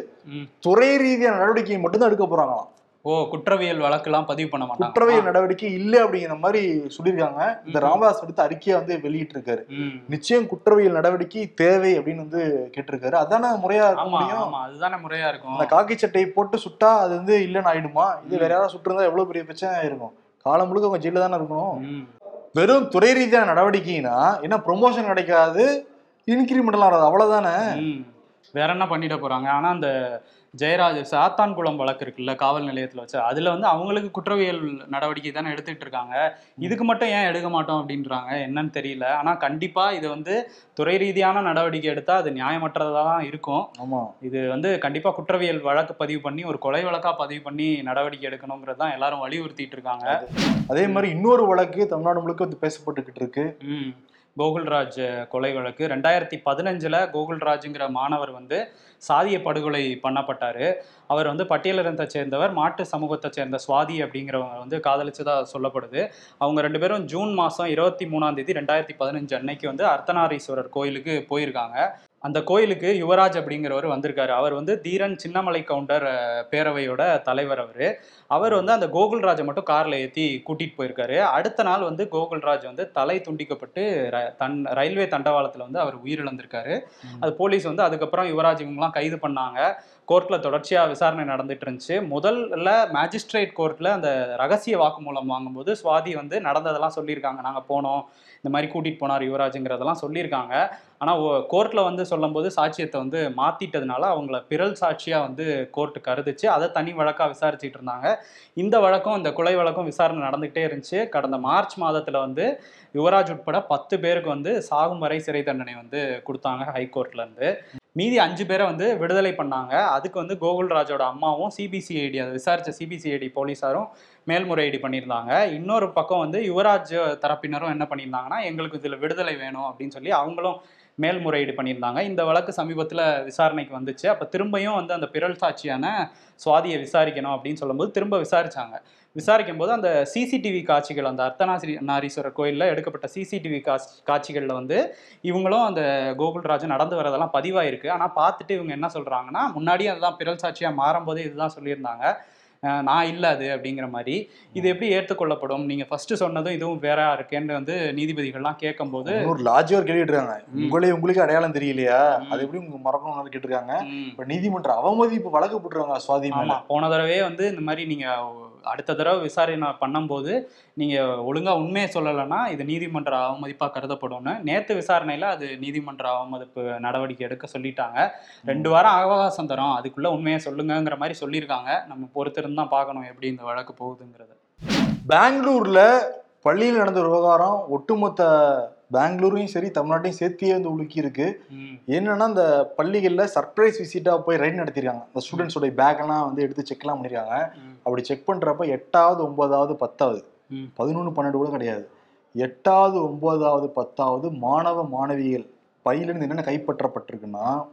துறை 0.60 0.98
ரீதியான 0.98 1.40
நடவடிக்கையை 1.42 1.80
மட்டும்தான் 1.80 2.12
எடுக்க 2.12 2.28
போறாங்களாம். 2.28 2.70
ஓ 3.06 3.12
குற்றவியல் 3.30 3.80
வழக்குலாம் 3.80 4.26
பதிவு 4.26 4.50
பண்ண 4.50 4.64
மாட்டாங்க 4.66 4.80
குற்றவியல் 4.80 5.28
நடவடிக்கை 5.28 5.70
இல்லை 5.74 6.00
அப்படிங்கிற 6.04 6.36
மாதிரி 6.40 6.62
சொல்லியிருக்காங்க. 6.96 7.42
இந்த. 7.68 7.80
ராமதாஸ் 7.86 8.22
எடுத்து 8.24 8.44
அறிக்கையை 8.44 8.74
வந்து 8.80 9.02
வெளியிட்டு 9.02 9.34
இருக்காரு. 9.38 9.64
நிச்சயம் 10.08 10.48
குற்றவியல் 10.48 10.98
நடவடிக்கை 11.00 11.46
தேவை 11.54 12.00
அப்படின்னு 12.00 12.24
வந்து 12.26 12.72
கேட்டிருக்காரு. 12.76 13.18
அதானே 13.24 13.50
முறையா 13.64 13.86
இருக்க 13.90 14.06
ஆமா 14.06 14.16
முடியும்? 14.16 14.54
அதுதானே 14.54 15.00
முறையா 15.06 15.28
இருக்கும். 15.28 15.56
அந்த 15.56 15.68
காக்கி 15.76 15.96
சட்டையை 15.96 16.30
போட்டு 16.30 16.58
சுட்டா 16.58 16.92
அது 17.04 17.14
வந்து 17.16 17.38
இல்லைன்னு 17.48 17.72
ஆயிடுமா? 17.74 18.08
இது 18.26 18.38
வேற 18.38 18.52
யாராவது 18.54 18.74
சுட்டிருந்தா 18.76 19.10
எவ்வளவு 19.10 19.30
பெரிய 19.32 19.46
பிரச்சனை 19.50 19.86
இருக்கும் 19.86 20.14
காலம் 20.46 20.68
முழுக்க 20.68 20.90
அவங்க 20.90 21.04
ஜெயில 21.06 21.24
தானே 21.24 21.40
இருக்கணும். 21.40 22.06
வெறும் 22.54 22.88
துறை 22.88 23.14
ரீதியான 23.14 23.54
நடவடிக்கைனா 23.54 24.16
என்ன 24.42 24.56
ப்ரொமோஷன் 24.68 25.10
கிடைக்காது? 25.12 25.66
இன்கிரிமெண்டலாம் 26.28 26.90
வராது 26.90 27.08
அவ்வளவுதானே? 27.10 27.56
ம். 27.82 28.02
வேற 28.54 28.74
என்ன 28.74 28.86
பண்ணிட 28.86 29.16
போறாங்க? 29.16 29.48
ஆனா 29.48 29.70
அந்த 29.70 29.90
ஜெயராஜ் 30.54 31.02
சாத்தான்குளம் 31.12 31.76
வழக்கு 31.76 32.06
இருக்குல்ல 32.06 32.36
காவல் 32.36 32.68
நிலையத்துல 32.68 32.96
வச்சு 32.96 33.22
அதுல 33.22 33.50
வந்து 33.50 33.68
அவங்களுக்கு 33.68 34.12
குற்றவியல் 34.12 34.60
நடவடிக்கை 34.88 35.32
தானே 35.32 35.52
எடுத்துட்டு 35.52 35.82
இருக்காங்க. 35.82 36.16
இதுக்கு 36.58 36.84
மட்டும் 36.84 37.08
ஏன் 37.08 37.26
எடுக்க 37.26 37.50
மாட்டோம் 37.50 37.82
அப்படின்றாங்க? 37.82 38.32
என்னன்னு 38.48 38.70
தெரியல. 38.74 39.06
ஆனா 39.16 39.34
கண்டிப்பா 39.36 39.92
இது 39.92 40.10
வந்து 40.10 40.34
துறை 40.74 40.98
ரீதியான 40.98 41.42
நடவடிக்கை 41.42 41.92
எடுத்தா 41.92 42.16
அது 42.16 42.32
நியாயமற்றதா 42.32 43.04
தான் 43.04 43.24
இருக்கும். 43.24 43.64
ஆமா. 43.82 44.02
இது 44.22 44.50
வந்து 44.50 44.80
கண்டிப்பா 44.80 45.10
குற்றவியல் 45.12 45.62
வழக்கு 45.62 45.96
பதிவு 45.96 46.22
பண்ணி 46.22 46.44
ஒரு 46.44 46.58
கொலை 46.58 46.84
வழக்கா 46.84 47.14
பதிவு 47.18 47.42
பண்ணி 47.42 47.82
நடவடிக்கை 47.82 48.30
எடுக்கணுங்கிறது 48.30 48.78
தான் 48.78 48.92
எல்லாரும் 48.92 49.20
வலியுறுத்திட்டு 49.20 49.72
இருக்காங்க. 49.72 50.08
அதே 50.68 50.88
மாதிரி 50.88 51.12
இன்னொரு 51.12 51.46
வழக்கு 51.46 51.88
தமிழ்நாடு 51.88 52.22
முழுக்க 52.22 52.44
வந்து 52.44 52.62
பேசப்பட்டுக்கிட்டு 52.62 53.18
இருக்கு. 53.18 53.58
ம். 53.62 53.92
கோகுல்ராஜ் 54.40 55.00
கொலை 55.32 55.52
வழக்கு. 55.56 55.84
ரெண்டாயிரத்தி 55.94 56.38
பதினஞ்சில் 56.48 56.98
கோகுல்ராஜுங்கிற 57.16 57.86
மாணவர் 57.98 58.32
வந்து 58.38 58.58
சாதிய 59.08 59.38
படுகொலை 59.48 59.84
பண்ணப்பட்டார். 60.04 60.66
அவர் 61.14 61.30
வந்து 61.32 61.46
பட்டியலினத்தை 61.52 62.06
சேர்ந்தவர் 62.16 62.54
மாட்டு 62.60 62.86
சமூகத்தை 62.94 63.32
சேர்ந்த 63.38 63.60
சுவாதி 63.66 63.98
அப்படிங்கிறவங்க 64.06 64.60
வந்து 64.64 64.80
காதலிச்சதாக 64.88 65.50
சொல்லப்படுது. 65.54 66.04
அவங்க 66.44 66.62
ரெண்டு 66.68 66.82
பேரும் 66.84 67.08
ஜூன் 67.14 67.34
மாதம் 67.42 67.72
இருபத்தி 67.76 68.08
மூணாம் 68.14 68.38
தேதி 68.40 68.60
ரெண்டாயிரத்தி 68.60 68.96
பதினஞ்சு 69.02 69.36
அன்னைக்கு 69.40 69.68
வந்து 69.72 69.86
அர்த்தநாரீஸ்வரர் 69.96 70.74
கோயிலுக்கு 70.78 71.16
போயிருக்காங்க. 71.34 71.78
அந்த 72.22 72.44
கோயிலுக்கு 72.44 72.98
யுவராஜ் 73.02 73.40
அப்படிங்கிறவர் 73.40 73.98
வந்திருக்காரு. 73.98 74.28
அவர் 74.28 74.54
வந்து 74.54 74.82
தீரன் 74.82 75.18
சின்னமலை 75.28 75.64
கவுண்டர் 75.64 76.04
பேரவையோட 76.52 77.22
தலைவர் 77.22 77.60
அவர். 77.60 78.00
அவர் 78.28 78.54
வந்து 78.54 78.72
அந்த 78.72 78.88
கோகுல்ராஜை 78.88 79.44
மட்டும் 79.44 79.66
கார்ல 79.66 79.96
ஏற்றி 79.96 80.44
கூட்டிட்டு 80.48 80.74
போயிருக்காரு. 80.78 81.18
அடுத்த 81.18 81.64
நாள் 81.64 81.82
வந்து 81.82 82.08
கோகுல்ராஜ் 82.12 82.66
வந்து 82.66 82.92
தலை 82.92 83.22
துண்டிக்கப்பட்டு 83.30 84.10
ர- 84.10 84.36
தன் 84.36 84.66
ரயில்வே 84.66 85.08
தண்டவாளத்தில் 85.08 85.62
வந்து 85.62 85.80
அவர் 85.80 86.04
உயிரிழந்திருக்காரு. 86.04 86.82
அது 87.20 87.34
போலீஸ் 87.34 87.64
வந்து 87.64 87.84
அதுக்கப்புறம் 87.84 88.38
யுவராஜ் 88.38 88.58
இவங்கலாம் 88.58 88.92
கைது 88.92 89.16
பண்ணாங்க. 89.16 89.74
கோர்ட்ல 90.10 90.38
தொடர்ச்சியா 90.46 90.82
விசாரணை 90.92 91.24
நடந்துட்டு 91.32 91.66
இருந்துச்சு. 91.66 91.96
முதல்ல 92.14 92.70
மேஜிஸ்ட்ரேட் 92.96 93.52
கோர்ட்ல 93.60 93.90
அந்த 93.98 94.10
ரகசிய 94.42 94.78
வாக்குமூலம் 94.82 95.32
வாங்கும்போது 95.34 95.72
சுவாதி 95.82 96.12
வந்து 96.22 96.36
நடந்ததெல்லாம் 96.48 96.96
சொல்லியிருக்காங்க. 96.98 97.42
நாங்க 97.48 97.62
போனோம். 97.72 98.02
இந்த 98.40 98.50
மாதிரி 98.54 98.68
கூட்டிட்டு 98.72 99.02
போனார் 99.02 99.26
யுவராஜுங்கிறதெல்லாம் 99.28 100.02
சொல்லியிருக்காங்க. 100.04 100.54
ஆனால் 101.02 101.22
கோர்ட்டில் 101.54 101.88
வந்து 101.90 102.04
சொல்லும்போது 102.12 102.48
சாட்சியத்தை 102.58 102.98
வந்து 103.04 103.20
மாத்திட்டதுனால 103.42 104.04
அவங்கள 104.14 104.40
பிறல் 104.52 104.76
சாட்சியாக 104.82 105.26
வந்து 105.28 105.46
கோர்ட்டு 105.78 106.02
கருதுச்சு. 106.08 106.48
அதை 106.56 106.68
தனி 106.78 106.94
வழக்காக 107.00 107.30
விசாரிச்சுட்டு 107.34 107.80
இருந்தாங்க. 107.80 108.10
இந்த 108.64 108.76
வழக்கம் 108.86 109.20
இந்த 109.22 109.32
கொலை 109.40 109.56
வழக்கம் 109.62 109.90
விசாரணை 109.92 110.24
நடந்துகிட்டே 110.28 110.64
இருந்துச்சு. 110.70 111.02
கடந்த 111.16 111.40
மார்ச் 111.48 111.78
மாதத்தில் 111.86 112.24
வந்து 112.26 112.48
யுவராஜ் 113.00 113.34
உட்பட 113.36 113.60
பத்து 113.74 113.98
பேருக்கு 114.06 114.36
வந்து 114.36 114.54
சாகும் 114.72 115.04
வரை 115.06 115.20
சிறை 115.28 115.44
தண்டனை 115.52 115.76
வந்து 115.84 116.02
கொடுத்தாங்க 116.30 116.66
ஹைகோர்ட்லேருந்து 116.78 117.50
மீதி 118.00 118.18
அஞ்சு 118.24 118.44
பேரை 118.50 118.66
வந்து 118.66 118.86
விடுதலை 119.00 119.32
பண்ணாங்க. 119.40 119.74
அதுக்கு 119.96 120.18
வந்து 120.22 120.36
கோகுல்ராஜோட 120.44 121.04
அம்மாவும் 121.14 121.52
சிபிசிஐடி 121.58 122.18
அதை 122.24 122.32
விசாரிச்ச 122.38 122.72
சிபிசிஐடி 122.78 123.28
போலீஸாரும் 123.38 123.88
மேல்முறையீடு 124.30 124.78
பண்ணியிருந்தாங்க. 124.84 125.32
இன்னொரு 125.58 125.88
பக்கம் 125.98 126.22
வந்து 126.26 126.40
யுவராஜ் 126.50 126.94
தரப்பினரும் 127.24 127.74
என்ன 127.76 127.88
பண்ணியிருந்தாங்கன்னா 127.92 128.40
எங்களுக்கு 128.50 128.80
இதில் 128.82 129.02
விடுதலை 129.04 129.36
வேணும் 129.44 129.68
அப்படின்னு 129.70 129.96
சொல்லி 129.98 130.14
அவங்களும் 130.22 130.58
மேல்முறையீடு 131.04 131.54
பண்ணியிருந்தாங்க. 131.58 132.00
இந்த 132.12 132.22
வழக்கு 132.30 132.52
சமீபத்தில் 132.60 133.04
விசாரணைக்கு 133.30 133.74
வந்துச்சு. 133.80 134.08
அப்போ 134.14 134.26
திரும்பியும் 134.34 134.78
வந்து 134.80 134.94
அந்த 134.98 135.08
பிறல் 135.16 135.38
சாட்சியான 135.44 135.86
சுவாதியை 136.46 136.78
விசாரிக்கணும் 136.86 137.36
அப்படின்னு 137.36 137.62
சொல்லும்போது 137.62 137.92
திரும்ப 137.98 138.18
விசாரித்தாங்க 138.26 138.76
விசாரிக்கும் 139.16 139.58
போது 139.58 139.72
அந்த 139.72 139.90
சிசிடிவி 140.14 140.64
காட்சிகள் 140.64 141.10
அந்த 141.10 141.22
அர்த்தநாசி 141.24 141.74
நாரீஸ்வரர் 141.90 142.34
கோயிலில் 142.34 142.70
எடுக்கப்பட்ட 142.70 143.08
சிசிடிவி 143.16 143.62
காட்சி 143.62 143.90
காட்சிகளில் 144.04 144.58
வந்து 144.60 144.78
இவங்களும் 145.24 145.66
அந்த 145.66 145.82
கோகுல்ராஜும் 146.18 146.74
நடந்து 146.76 147.00
வரதெல்லாம் 147.00 147.34
பதிவாயிருக்கு. 147.34 147.90
ஆனால் 147.90 148.16
பார்த்துட்டு 148.16 148.52
இவங்க 148.52 148.74
என்ன 148.74 148.90
சொல்கிறாங்கன்னா 148.94 149.42
முன்னாடியே 149.54 149.90
அதுதான் 149.90 150.20
பிறல் 150.20 150.44
சாட்சியாக 150.44 150.80
மாறும்போதே 150.82 151.26
இதுதான் 151.26 151.56
சொல்லியிருந்தாங்க. 151.58 152.06
நான் 152.84 153.08
இல்லை 153.08 153.30
அது 153.30 153.46
அப்படிங்கிற 153.54 153.90
மாதிரி. 153.90 154.16
இது 154.54 154.66
எப்படி 154.70 154.88
ஏற்றுக்கொள்ளப்படும்? 154.96 155.64
நீங்கள் 155.66 155.88
ஃபர்ஸ்ட் 155.90 156.14
சொன்னதும் 156.14 156.56
இதுவும் 156.58 156.80
வேற 156.80 157.00
இருக்கேன்னு 157.16 157.58
வந்து 157.60 157.76
நீதிபதிகள்லாம் 158.00 158.60
கேட்கும்போது 158.64 159.12
இன்னொரு 159.18 159.44
லாஜியர் 159.44 159.88
ம். 160.52 160.62
உங்களே 160.66 160.92
உங்களுக்கு 160.92 161.24
அடையாளம் 161.24 161.58
தெரியலையா. 161.58 162.00
அது 162.30 162.44
எப்படி 162.46 162.62
உங்க 162.64 162.80
மறக்கணும்னு 162.88 163.34
கேட்டிருக்காங்க? 163.34 163.76
இப்ப 164.12 164.26
நீதிமன்ற 164.26 164.74
அவமதிப்பு 164.74 165.36
வழக்கு 165.38 165.58
போட்டுருவாங்க 165.58 166.00
சுவாதி 166.08 166.32
போன 166.68 166.90
தடவையே 166.90 167.22
வந்து 167.22 167.46
இந்த 167.50 167.62
மாதிரி 167.62 167.86
நீங்க 167.86 168.08
அடுத்த 168.64 168.96
தடவை 168.96 169.20
விசாரணை 169.22 169.70
பண்ணும்போது 169.82 170.32
நீங்க 170.78 170.96
ஒழுங்கா 171.26 171.54
உண்மையை 171.60 171.88
சொல்லலைன்னா 171.94 172.40
இது 172.52 172.64
நீதிமன்ற 172.64 173.14
அவமதிப்பா 173.24 173.68
கருதப்படும்னு. 173.76 174.34
நேத்து 174.44 174.74
விசாரணையில 174.80 175.30
அது 175.32 175.48
நீதிமன்ற 175.58 176.06
அவமதிப்பு 176.14 176.64
நடவடிக்கை 176.80 177.26
எடுக்க 177.28 177.48
சொல்லிட்டாங்க. 177.54 178.00
ரெண்டு 178.46 178.70
வாரம் 178.70 178.98
அவகாசம் 179.00 179.52
தரோம். 179.52 179.76
அதுக்குள்ள 179.78 180.10
உண்மையை 180.16 180.40
சொல்லுங்கங்கிற 180.40 180.98
மாதிரி 180.98 181.18
சொல்லியிருக்காங்க. 181.22 181.72
நம்ம 181.88 182.10
பொறுத்திருந்து 182.16 182.62
தான் 182.62 182.74
பார்க்கணும் 182.74 183.10
எப்படி 183.12 183.28
இந்த 183.28 183.44
வழக்கு 183.44 183.76
போகுதுங்கிறது. 183.80 184.36
பெங்களூர்ல 185.12 185.80
பள்ளியில் 186.46 186.80
நடந்த 186.80 187.02
விவகாரம் 187.06 187.58
ஒட்டுமொத்த 187.70 188.22
பெங்களூரையும் 188.96 189.52
சரி 189.54 189.68
தமிழ்நாட்டையும் 189.76 190.18
சேர்த்தியே 190.18 190.54
வந்து 190.54 190.72
உலுக்கி 190.72 190.98
இருக்கு 191.00 191.26
ம், 191.56 191.76
என்னன்னா 191.96 192.26
இந்த 192.28 192.46
பள்ளிகள்ல 192.78 193.26
சர்ப்ரைஸ் 193.36 193.80
விசிட்டா 193.82 194.14
போய் 194.26 194.40
ரைட் 194.42 194.60
நடத்திருக்காங்க 194.60 195.04
இந்த 195.08 195.22
ஸ்டூடெண்ட்ஸோட 195.26 195.70
பேக் 195.78 196.02
எல்லாம் 196.04 196.26
வந்து 196.26 196.44
எடுத்து 196.46 196.68
செக்லாம் 196.70 196.98
பண்ணிருக்காங்க 196.98 197.38
ம், 197.60 197.71
அப்படி 197.84 198.04
செக் 198.04 198.30
பண்றப்ப 198.30 198.68
எட்டாவது 198.68 199.28
ஒன்பதாவது 199.28 199.76
பத்தாவது. 199.76 200.24
பதினொன்று 200.74 201.12
பன்னெண்டு 201.12 201.32
கூட 201.32 201.50
கிடையாது. 201.50 201.90
எட்டாவது 202.34 203.04
ஒன்பதாவது 203.04 203.70
பத்தாவது 203.70 204.32
மாணவ 204.32 204.84
மாணவிகள் 204.88 205.46
பையிலிருந்து 205.82 206.28
என்னென்ன 206.28 206.52
கைப்பற்றப்பட்டிருக்குன்னா 206.52 207.68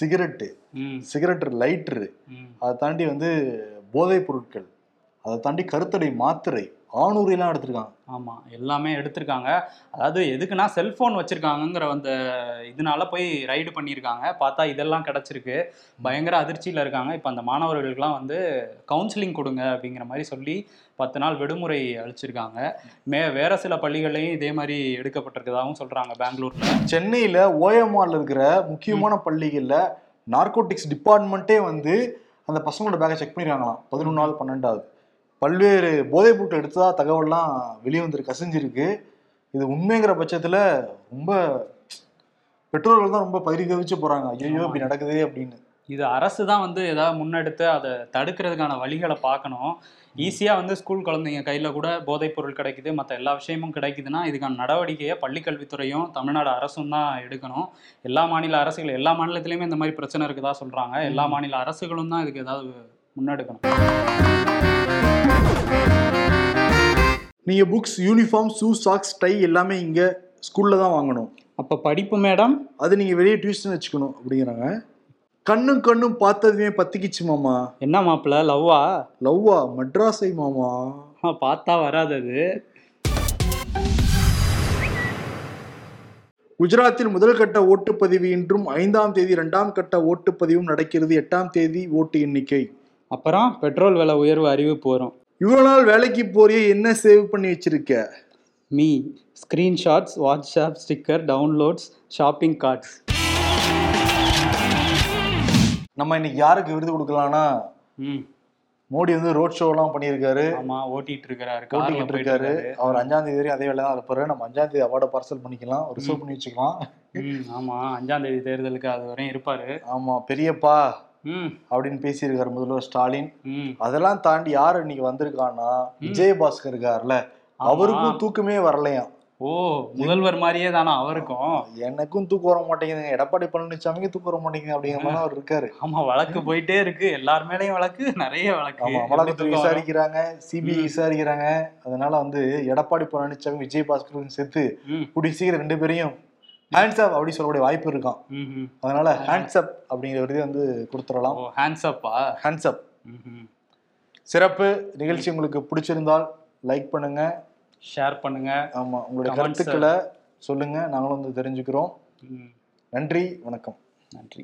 சிகரெட்டு. 0.00 0.48
ம், 0.72 0.98
சிகரெட் 1.00 1.42
லைட்ரு. 1.42 2.06
அதை 2.58 2.76
தாண்டி 2.76 3.06
வந்து 3.06 3.30
போதைப் 3.92 4.26
பொருட்கள். 4.26 4.66
அதை 5.22 5.38
தாண்டி 5.40 5.62
கருத்தடை 5.62 6.14
மாத்திரை 6.14 6.72
ஆணூரியெல்லாம் 6.92 7.50
எடுத்திருக்காங்க. 7.52 7.90
ஆமா 8.14 8.32
எல்லாமே 8.50 8.94
எடுத்திருக்காங்க. 8.94 9.60
அதாவது 9.90 10.20
எதுக்குன்னா 10.26 10.64
செல்போன் 10.66 11.16
வச்சிருக்காங்கங்கிற 11.16 11.90
அந்த 11.90 12.10
இதனால 12.70 13.10
போய் 13.10 13.44
ரைடு 13.44 13.70
பண்ணியிருக்காங்க. 13.76 14.24
பார்த்தா 14.40 14.66
இதெல்லாம் 14.66 15.04
கிடைச்சிருக்கு. 15.04 15.64
பயங்கர 16.02 16.40
அதிர்ச்சியில 16.40 16.80
இருக்காங்க. 16.80 17.14
இப்போ 17.14 17.30
அந்த 17.30 17.42
மாணவர்களுக்கெல்லாம் 17.42 18.16
வந்து 18.18 18.38
கவுன்சிலிங் 18.92 19.32
கொடுங்க 19.32 19.62
அப்படிங்கிற 19.64 20.04
மாதிரி 20.04 20.24
சொல்லி 20.24 20.68
பத்து 20.96 21.18
நாள் 21.18 21.36
விடுமுறை 21.36 21.98
அளிச்சிருக்காங்க. 21.98 22.74
மே 23.02 23.28
வேற 23.30 23.56
சில 23.56 23.76
பள்ளிகள்லையும் 23.76 24.36
இதே 24.38 24.52
மாதிரி 24.52 24.96
எடுக்கப்பட்டிருக்கதாகவும் 24.96 25.80
சொல்றாங்க 25.82 26.14
பெங்களூர்ல. 26.18 26.84
சென்னையில 26.84 27.48
ஓஎம்ஆர்ல 27.66 28.18
இருக்கிற 28.20 28.64
முக்கியமான 28.68 29.20
பள்ளிகள்ல 29.24 29.76
நார்கோட்டிக்ஸ் 30.30 30.90
டிபார்ட்மெண்ட்டே 30.94 31.60
வந்து 31.62 31.94
அந்த 32.46 32.62
பசங்களோட 32.66 32.98
பேக்கை 33.02 33.12
செக் 33.12 33.38
பண்ணிருக்காங்களாம். 33.38 33.80
பதினொன்றாவது 33.92 34.34
பன்னெண்டாவது. 34.40 34.82
பல்வேறு 35.42 35.90
போதைப் 36.12 36.36
பொருட்கள் 36.38 36.62
எடுத்ததா 36.62 36.88
தகவல்லாம் 37.00 37.52
வெளியே 37.84 38.02
வந்திருக்கு 38.04 38.32
கசிஞ்சிருக்கு. 38.32 38.86
இது 39.54 39.64
உண்மைங்கிற 39.74 40.12
பட்சத்துல 40.20 40.56
ரொம்ப 41.14 41.30
பெற்றோர்கள் 42.72 43.14
தான் 43.14 43.26
ரொம்ப 43.26 43.38
பரிதவிச்சு 43.46 43.96
போறாங்க. 44.02 44.26
ஐயோ 44.34 44.66
இப்படி 44.66 44.86
நடக்குதே 44.86 45.22
அப்படின்னு. 45.26 45.56
இது 45.94 46.02
அரசு 46.16 46.42
தான் 46.50 46.62
வந்து 46.64 46.82
ஏதாவது 46.90 47.18
முன்னெடுத்து 47.20 47.64
அதை 47.76 47.92
தடுக்கிறதுக்கான 48.16 48.76
வழிகளை 48.82 49.16
பார்க்கணும். 49.24 49.72
ஈஸியாக 50.16 50.60
வந்து 50.60 50.74
ஸ்கூல் 50.80 51.04
குழந்தைங்க 51.08 51.40
கையில் 51.48 51.74
கூட 51.78 51.88
போதைப் 52.08 52.36
பொருள் 52.36 52.56
கிடைக்குது. 52.58 52.90
மற்ற 52.98 53.12
எல்லா 53.20 53.32
விஷயமும் 53.40 53.74
கிடைக்குதுன்னா 53.76 54.20
இதுக்கான 54.30 54.58
நடவடிக்கையை 54.62 55.16
பள்ளிக்கல்வித்துறையும் 55.24 56.06
தமிழ்நாடு 56.16 56.50
அரசும் 56.58 56.92
தான் 56.94 57.10
எடுக்கணும். 57.26 57.66
எல்லா 58.10 58.24
மாநில 58.32 58.56
அரசுகள் 58.64 58.98
எல்லா 59.00 59.14
மாநிலத்திலையுமே 59.20 59.68
இந்த 59.70 59.78
மாதிரி 59.82 59.98
பிரச்சனை 60.00 60.26
இருக்குதா 60.28 60.54
சொல்கிறாங்க 60.62 60.96
எல்லா 61.10 61.26
மாநில 61.34 61.58
அரசுகளும் 61.64 62.12
தான் 62.14 62.24
இதுக்கு 62.26 62.44
ஏதாவது 62.46 62.70
முன்னெடுக்கணும் 63.16 63.64
நீங்க 67.48 67.64
books 67.72 67.96
uniform 68.06 68.50
shoe 68.58 68.68
socks 68.84 69.14
tie 69.22 69.32
எல்லாமே 69.48 69.76
இங்க 69.86 70.00
ஸ்கூல்ல 70.46 70.78
தான் 70.82 70.94
வாங்கணும். 70.96 71.28
அப்போ 71.60 71.74
படிப்பு 71.86 72.16
மேடம் 72.26 72.54
அது 72.84 72.92
நீங்க 73.00 73.14
வெளியே 73.20 73.36
டியூஷன் 73.42 73.72
வச்சுக்கணும் 73.74 74.14
அப்படிங்கிறாங்க. 74.18 74.66
கண்ணும் 75.46 75.80
கண்ணும் 75.86 76.16
பார்த்ததுமே 76.16 76.68
பத்திக்கிச்சு 76.78 77.22
மாமா. 77.30 77.54
என்ன 77.86 78.02
மாப்பிள்ள 78.08 78.38
லவ்வா? 78.50 78.80
லவ்வா? 79.26 79.58
மெட்ராஸை 79.78 80.30
மாமா. 80.40 80.70
பார்த்தா 81.44 81.74
வராது 81.84 82.14
அது. 82.20 82.40
குஜராத்தில் 86.60 87.14
முதல் 87.14 87.38
கட்ட 87.40 87.58
ஓட்டுப்பதிவு 87.72 88.28
இன்றும் 88.36 88.66
ஐந்தாம் 88.80 89.12
தேதி 89.18 89.32
இரண்டாம் 89.38 89.72
கட்ட 89.78 89.98
ஓட்டுப்பதிவும் 90.10 90.70
நடக்கிறது. 90.72 91.14
எட்டாம் 91.22 91.50
தேதி 91.56 91.82
ஓட்டு 92.00 92.20
எண்ணிக்கை. 92.26 92.62
அப்புறம் 93.10 93.48
பெட்ரோல் 93.60 93.96
விலை 94.00 94.14
உயர்வு 94.22 94.46
அறிவிப்பு 94.50 94.88
வரும் 94.92 95.14
இவ்வளவு 95.40 95.64
நாள் 95.68 95.84
வேலைக்கு 95.88 96.22
போறியே 96.34 96.60
என்ன 96.74 96.88
சேவ் 97.02 97.22
பண்ணி 97.32 97.48
வச்சிருக்க? 97.52 97.92
Me 98.70 98.86
screenshots 99.40 100.14
WhatsApp 100.24 100.76
sticker 100.82 101.22
downloads 101.30 101.86
shopping 102.18 102.56
carts 102.64 102.92
நம்ம 106.00 106.16
இன்னைக்கு 106.20 106.38
யாருக்கு 106.44 106.76
விருது 106.76 106.94
கொடுக்கலாம்னா 106.94 107.42
மோடி 108.90 109.12
வந்து 109.16 109.32
ரோட் 109.38 109.58
ஷோ 109.58 109.66
எல்லாம் 109.72 109.92
பண்ணியிருக்காரு. 109.94 110.44
ஆமா 110.60 110.78
ஓட்டிட்டு 110.94 111.28
ஓட்டிக்கிட்டு 111.34 111.76
போயிட்டு 111.82 112.14
இருக்காரு. 112.14 112.48
இருக்காரு. 112.48 112.72
அவர் 112.82 112.96
அஞ்சாம் 113.00 113.26
தேதி 113.26 113.38
வரையும் 113.40 113.56
அதே 113.56 113.66
வேலை 113.70 113.82
தான் 113.84 113.96
இருப்பாரு 113.98 114.30
நம்ம 114.30 114.46
அஞ்சாம் 114.46 114.70
தேதி 114.70 114.86
அவார்டை 114.86 115.08
பார்சல் 115.12 115.44
பண்ணிக்கலாம் 115.44 115.84
ரிசர்வ் 115.98 116.20
பண்ணி 116.22 116.36
வச்சுக்கலாம். 116.36 116.76
ஆமா 117.58 117.76
அஞ்சாம் 117.98 118.24
தேதி 118.26 118.40
தேர்தலுக்கு 118.48 118.88
அது 118.94 119.04
வரையும் 119.12 119.32
இருப்பாரு. 119.34 119.68
ஆமா 119.96 120.16
பெரியப்பா. 120.30 120.78
அப்படின்னு 121.70 122.00
பேசியிருக்காரு 122.06 122.50
முதல்வர் 122.56 122.86
ஸ்டாலின். 122.88 123.30
அதெல்லாம் 123.78 124.20
தாண்டி 124.20 124.50
யார் 124.50 124.80
இன்னைக்கு 124.80 125.06
வந்திருக்கான்னா 125.10 125.70
விஜயபாஸ்கர் 126.08 126.72
இருக்காருல்ல 126.72 127.16
அவருக்கும் 127.56 128.20
தூக்கமே 128.24 128.58
வரலையாம். 128.68 129.10
ஓ 129.48 129.50
முதல்வர் 129.98 130.36
மாதிரியே 130.36 130.70
தானா 130.70 130.94
அவருக்கும்? 131.02 131.52
எனக்கும் 131.88 132.26
தூக்கம் 132.30 132.50
வர 132.50 132.60
மாட்டேங்குதுங்க. 132.68 133.12
எடப்பாடி 133.16 133.46
பழனிசாமிக்கு 133.52 134.10
தூக்கம் 134.14 134.30
வர 134.30 134.40
மாட்டேங்குது 134.44 134.74
அப்படிங்கிற 134.76 135.02
மாதிரி 135.04 135.20
அவர் 135.22 135.36
இருக்காரு. 135.36 135.68
ஆமா 135.84 136.04
வழக்கு 136.10 136.38
போயிட்டே 136.48 136.76
இருக்கு. 136.80 137.06
எல்லார் 137.18 137.46
மேலயும் 137.50 137.76
வழக்கு 137.78 138.12
நிறைய 138.24 138.54
வழக்கு. 138.54 138.84
ஆமா 138.86 139.00
வரும்? 139.12 139.54
விசாரிக்கிறாங்க 139.54 140.18
சிபிஐ 140.48 140.76
விசாரிக்கிறாங்க. 140.88 141.46
அதனால 141.84 142.12
வந்து 142.16 142.42
எடப்பாடி 142.72 143.06
பழனிசாமி 143.12 143.62
விஜயபாஸ்கரும் 143.64 144.34
சேர்த்து 144.38 144.64
கூடிய 145.14 145.34
சீக்கிரம் 145.34 145.62
ரெண்டு 145.64 145.78
பேரையும் 145.78 146.14
ஹேண்ட்ஸ் 146.72 147.00
அப் 147.00 147.12
அப்படி 147.12 147.32
சொல்லக்கூடிய 147.32 147.62
வாய்ப்பு 147.62 147.92
இருக்கான் 147.92 148.18
அதனால 148.80 149.14
ஹேண்ட்ஸ் 149.28 149.56
அப் 149.58 149.70
அப்படிங்கிற 149.90 150.20
விருதை 150.20 150.40
வந்து 150.40 150.88
கொடுத்துடலாம். 150.92 151.38
ஓ 151.40 151.50
ஹேண்ட்ஸ் 151.56 151.86
அப்பா 151.86 152.12
ஹேண்ட்ஸ் 152.42 152.66
அப் 152.66 152.82
ம் 153.04 153.22
ம் 153.30 153.46
சிறப்பு 154.28 154.92
நிகழ்ச்சி 154.96 155.30
உங்களுக்கு 155.30 155.60
பிடிச்சிருந்தால் 155.70 156.26
லைக் 156.66 156.88
பண்ணுங்க. 156.94 157.22
ஷேர் 157.82 158.20
பண்ணுங்க. 158.20 158.70
ஆமா 158.72 158.98
உங்களுடைய. 159.08 159.34
கருத்துக்களை 159.36 159.92
சொல்லுங்க. 160.38 160.86
நாங்களும் 160.86 161.20
வந்து 161.20 161.42
தெரிஞ்சுக்கிறோம். 161.42 161.90
நன்றி 162.92 163.40
வணக்கம். 163.42 163.76
நன்றி. 164.10 164.42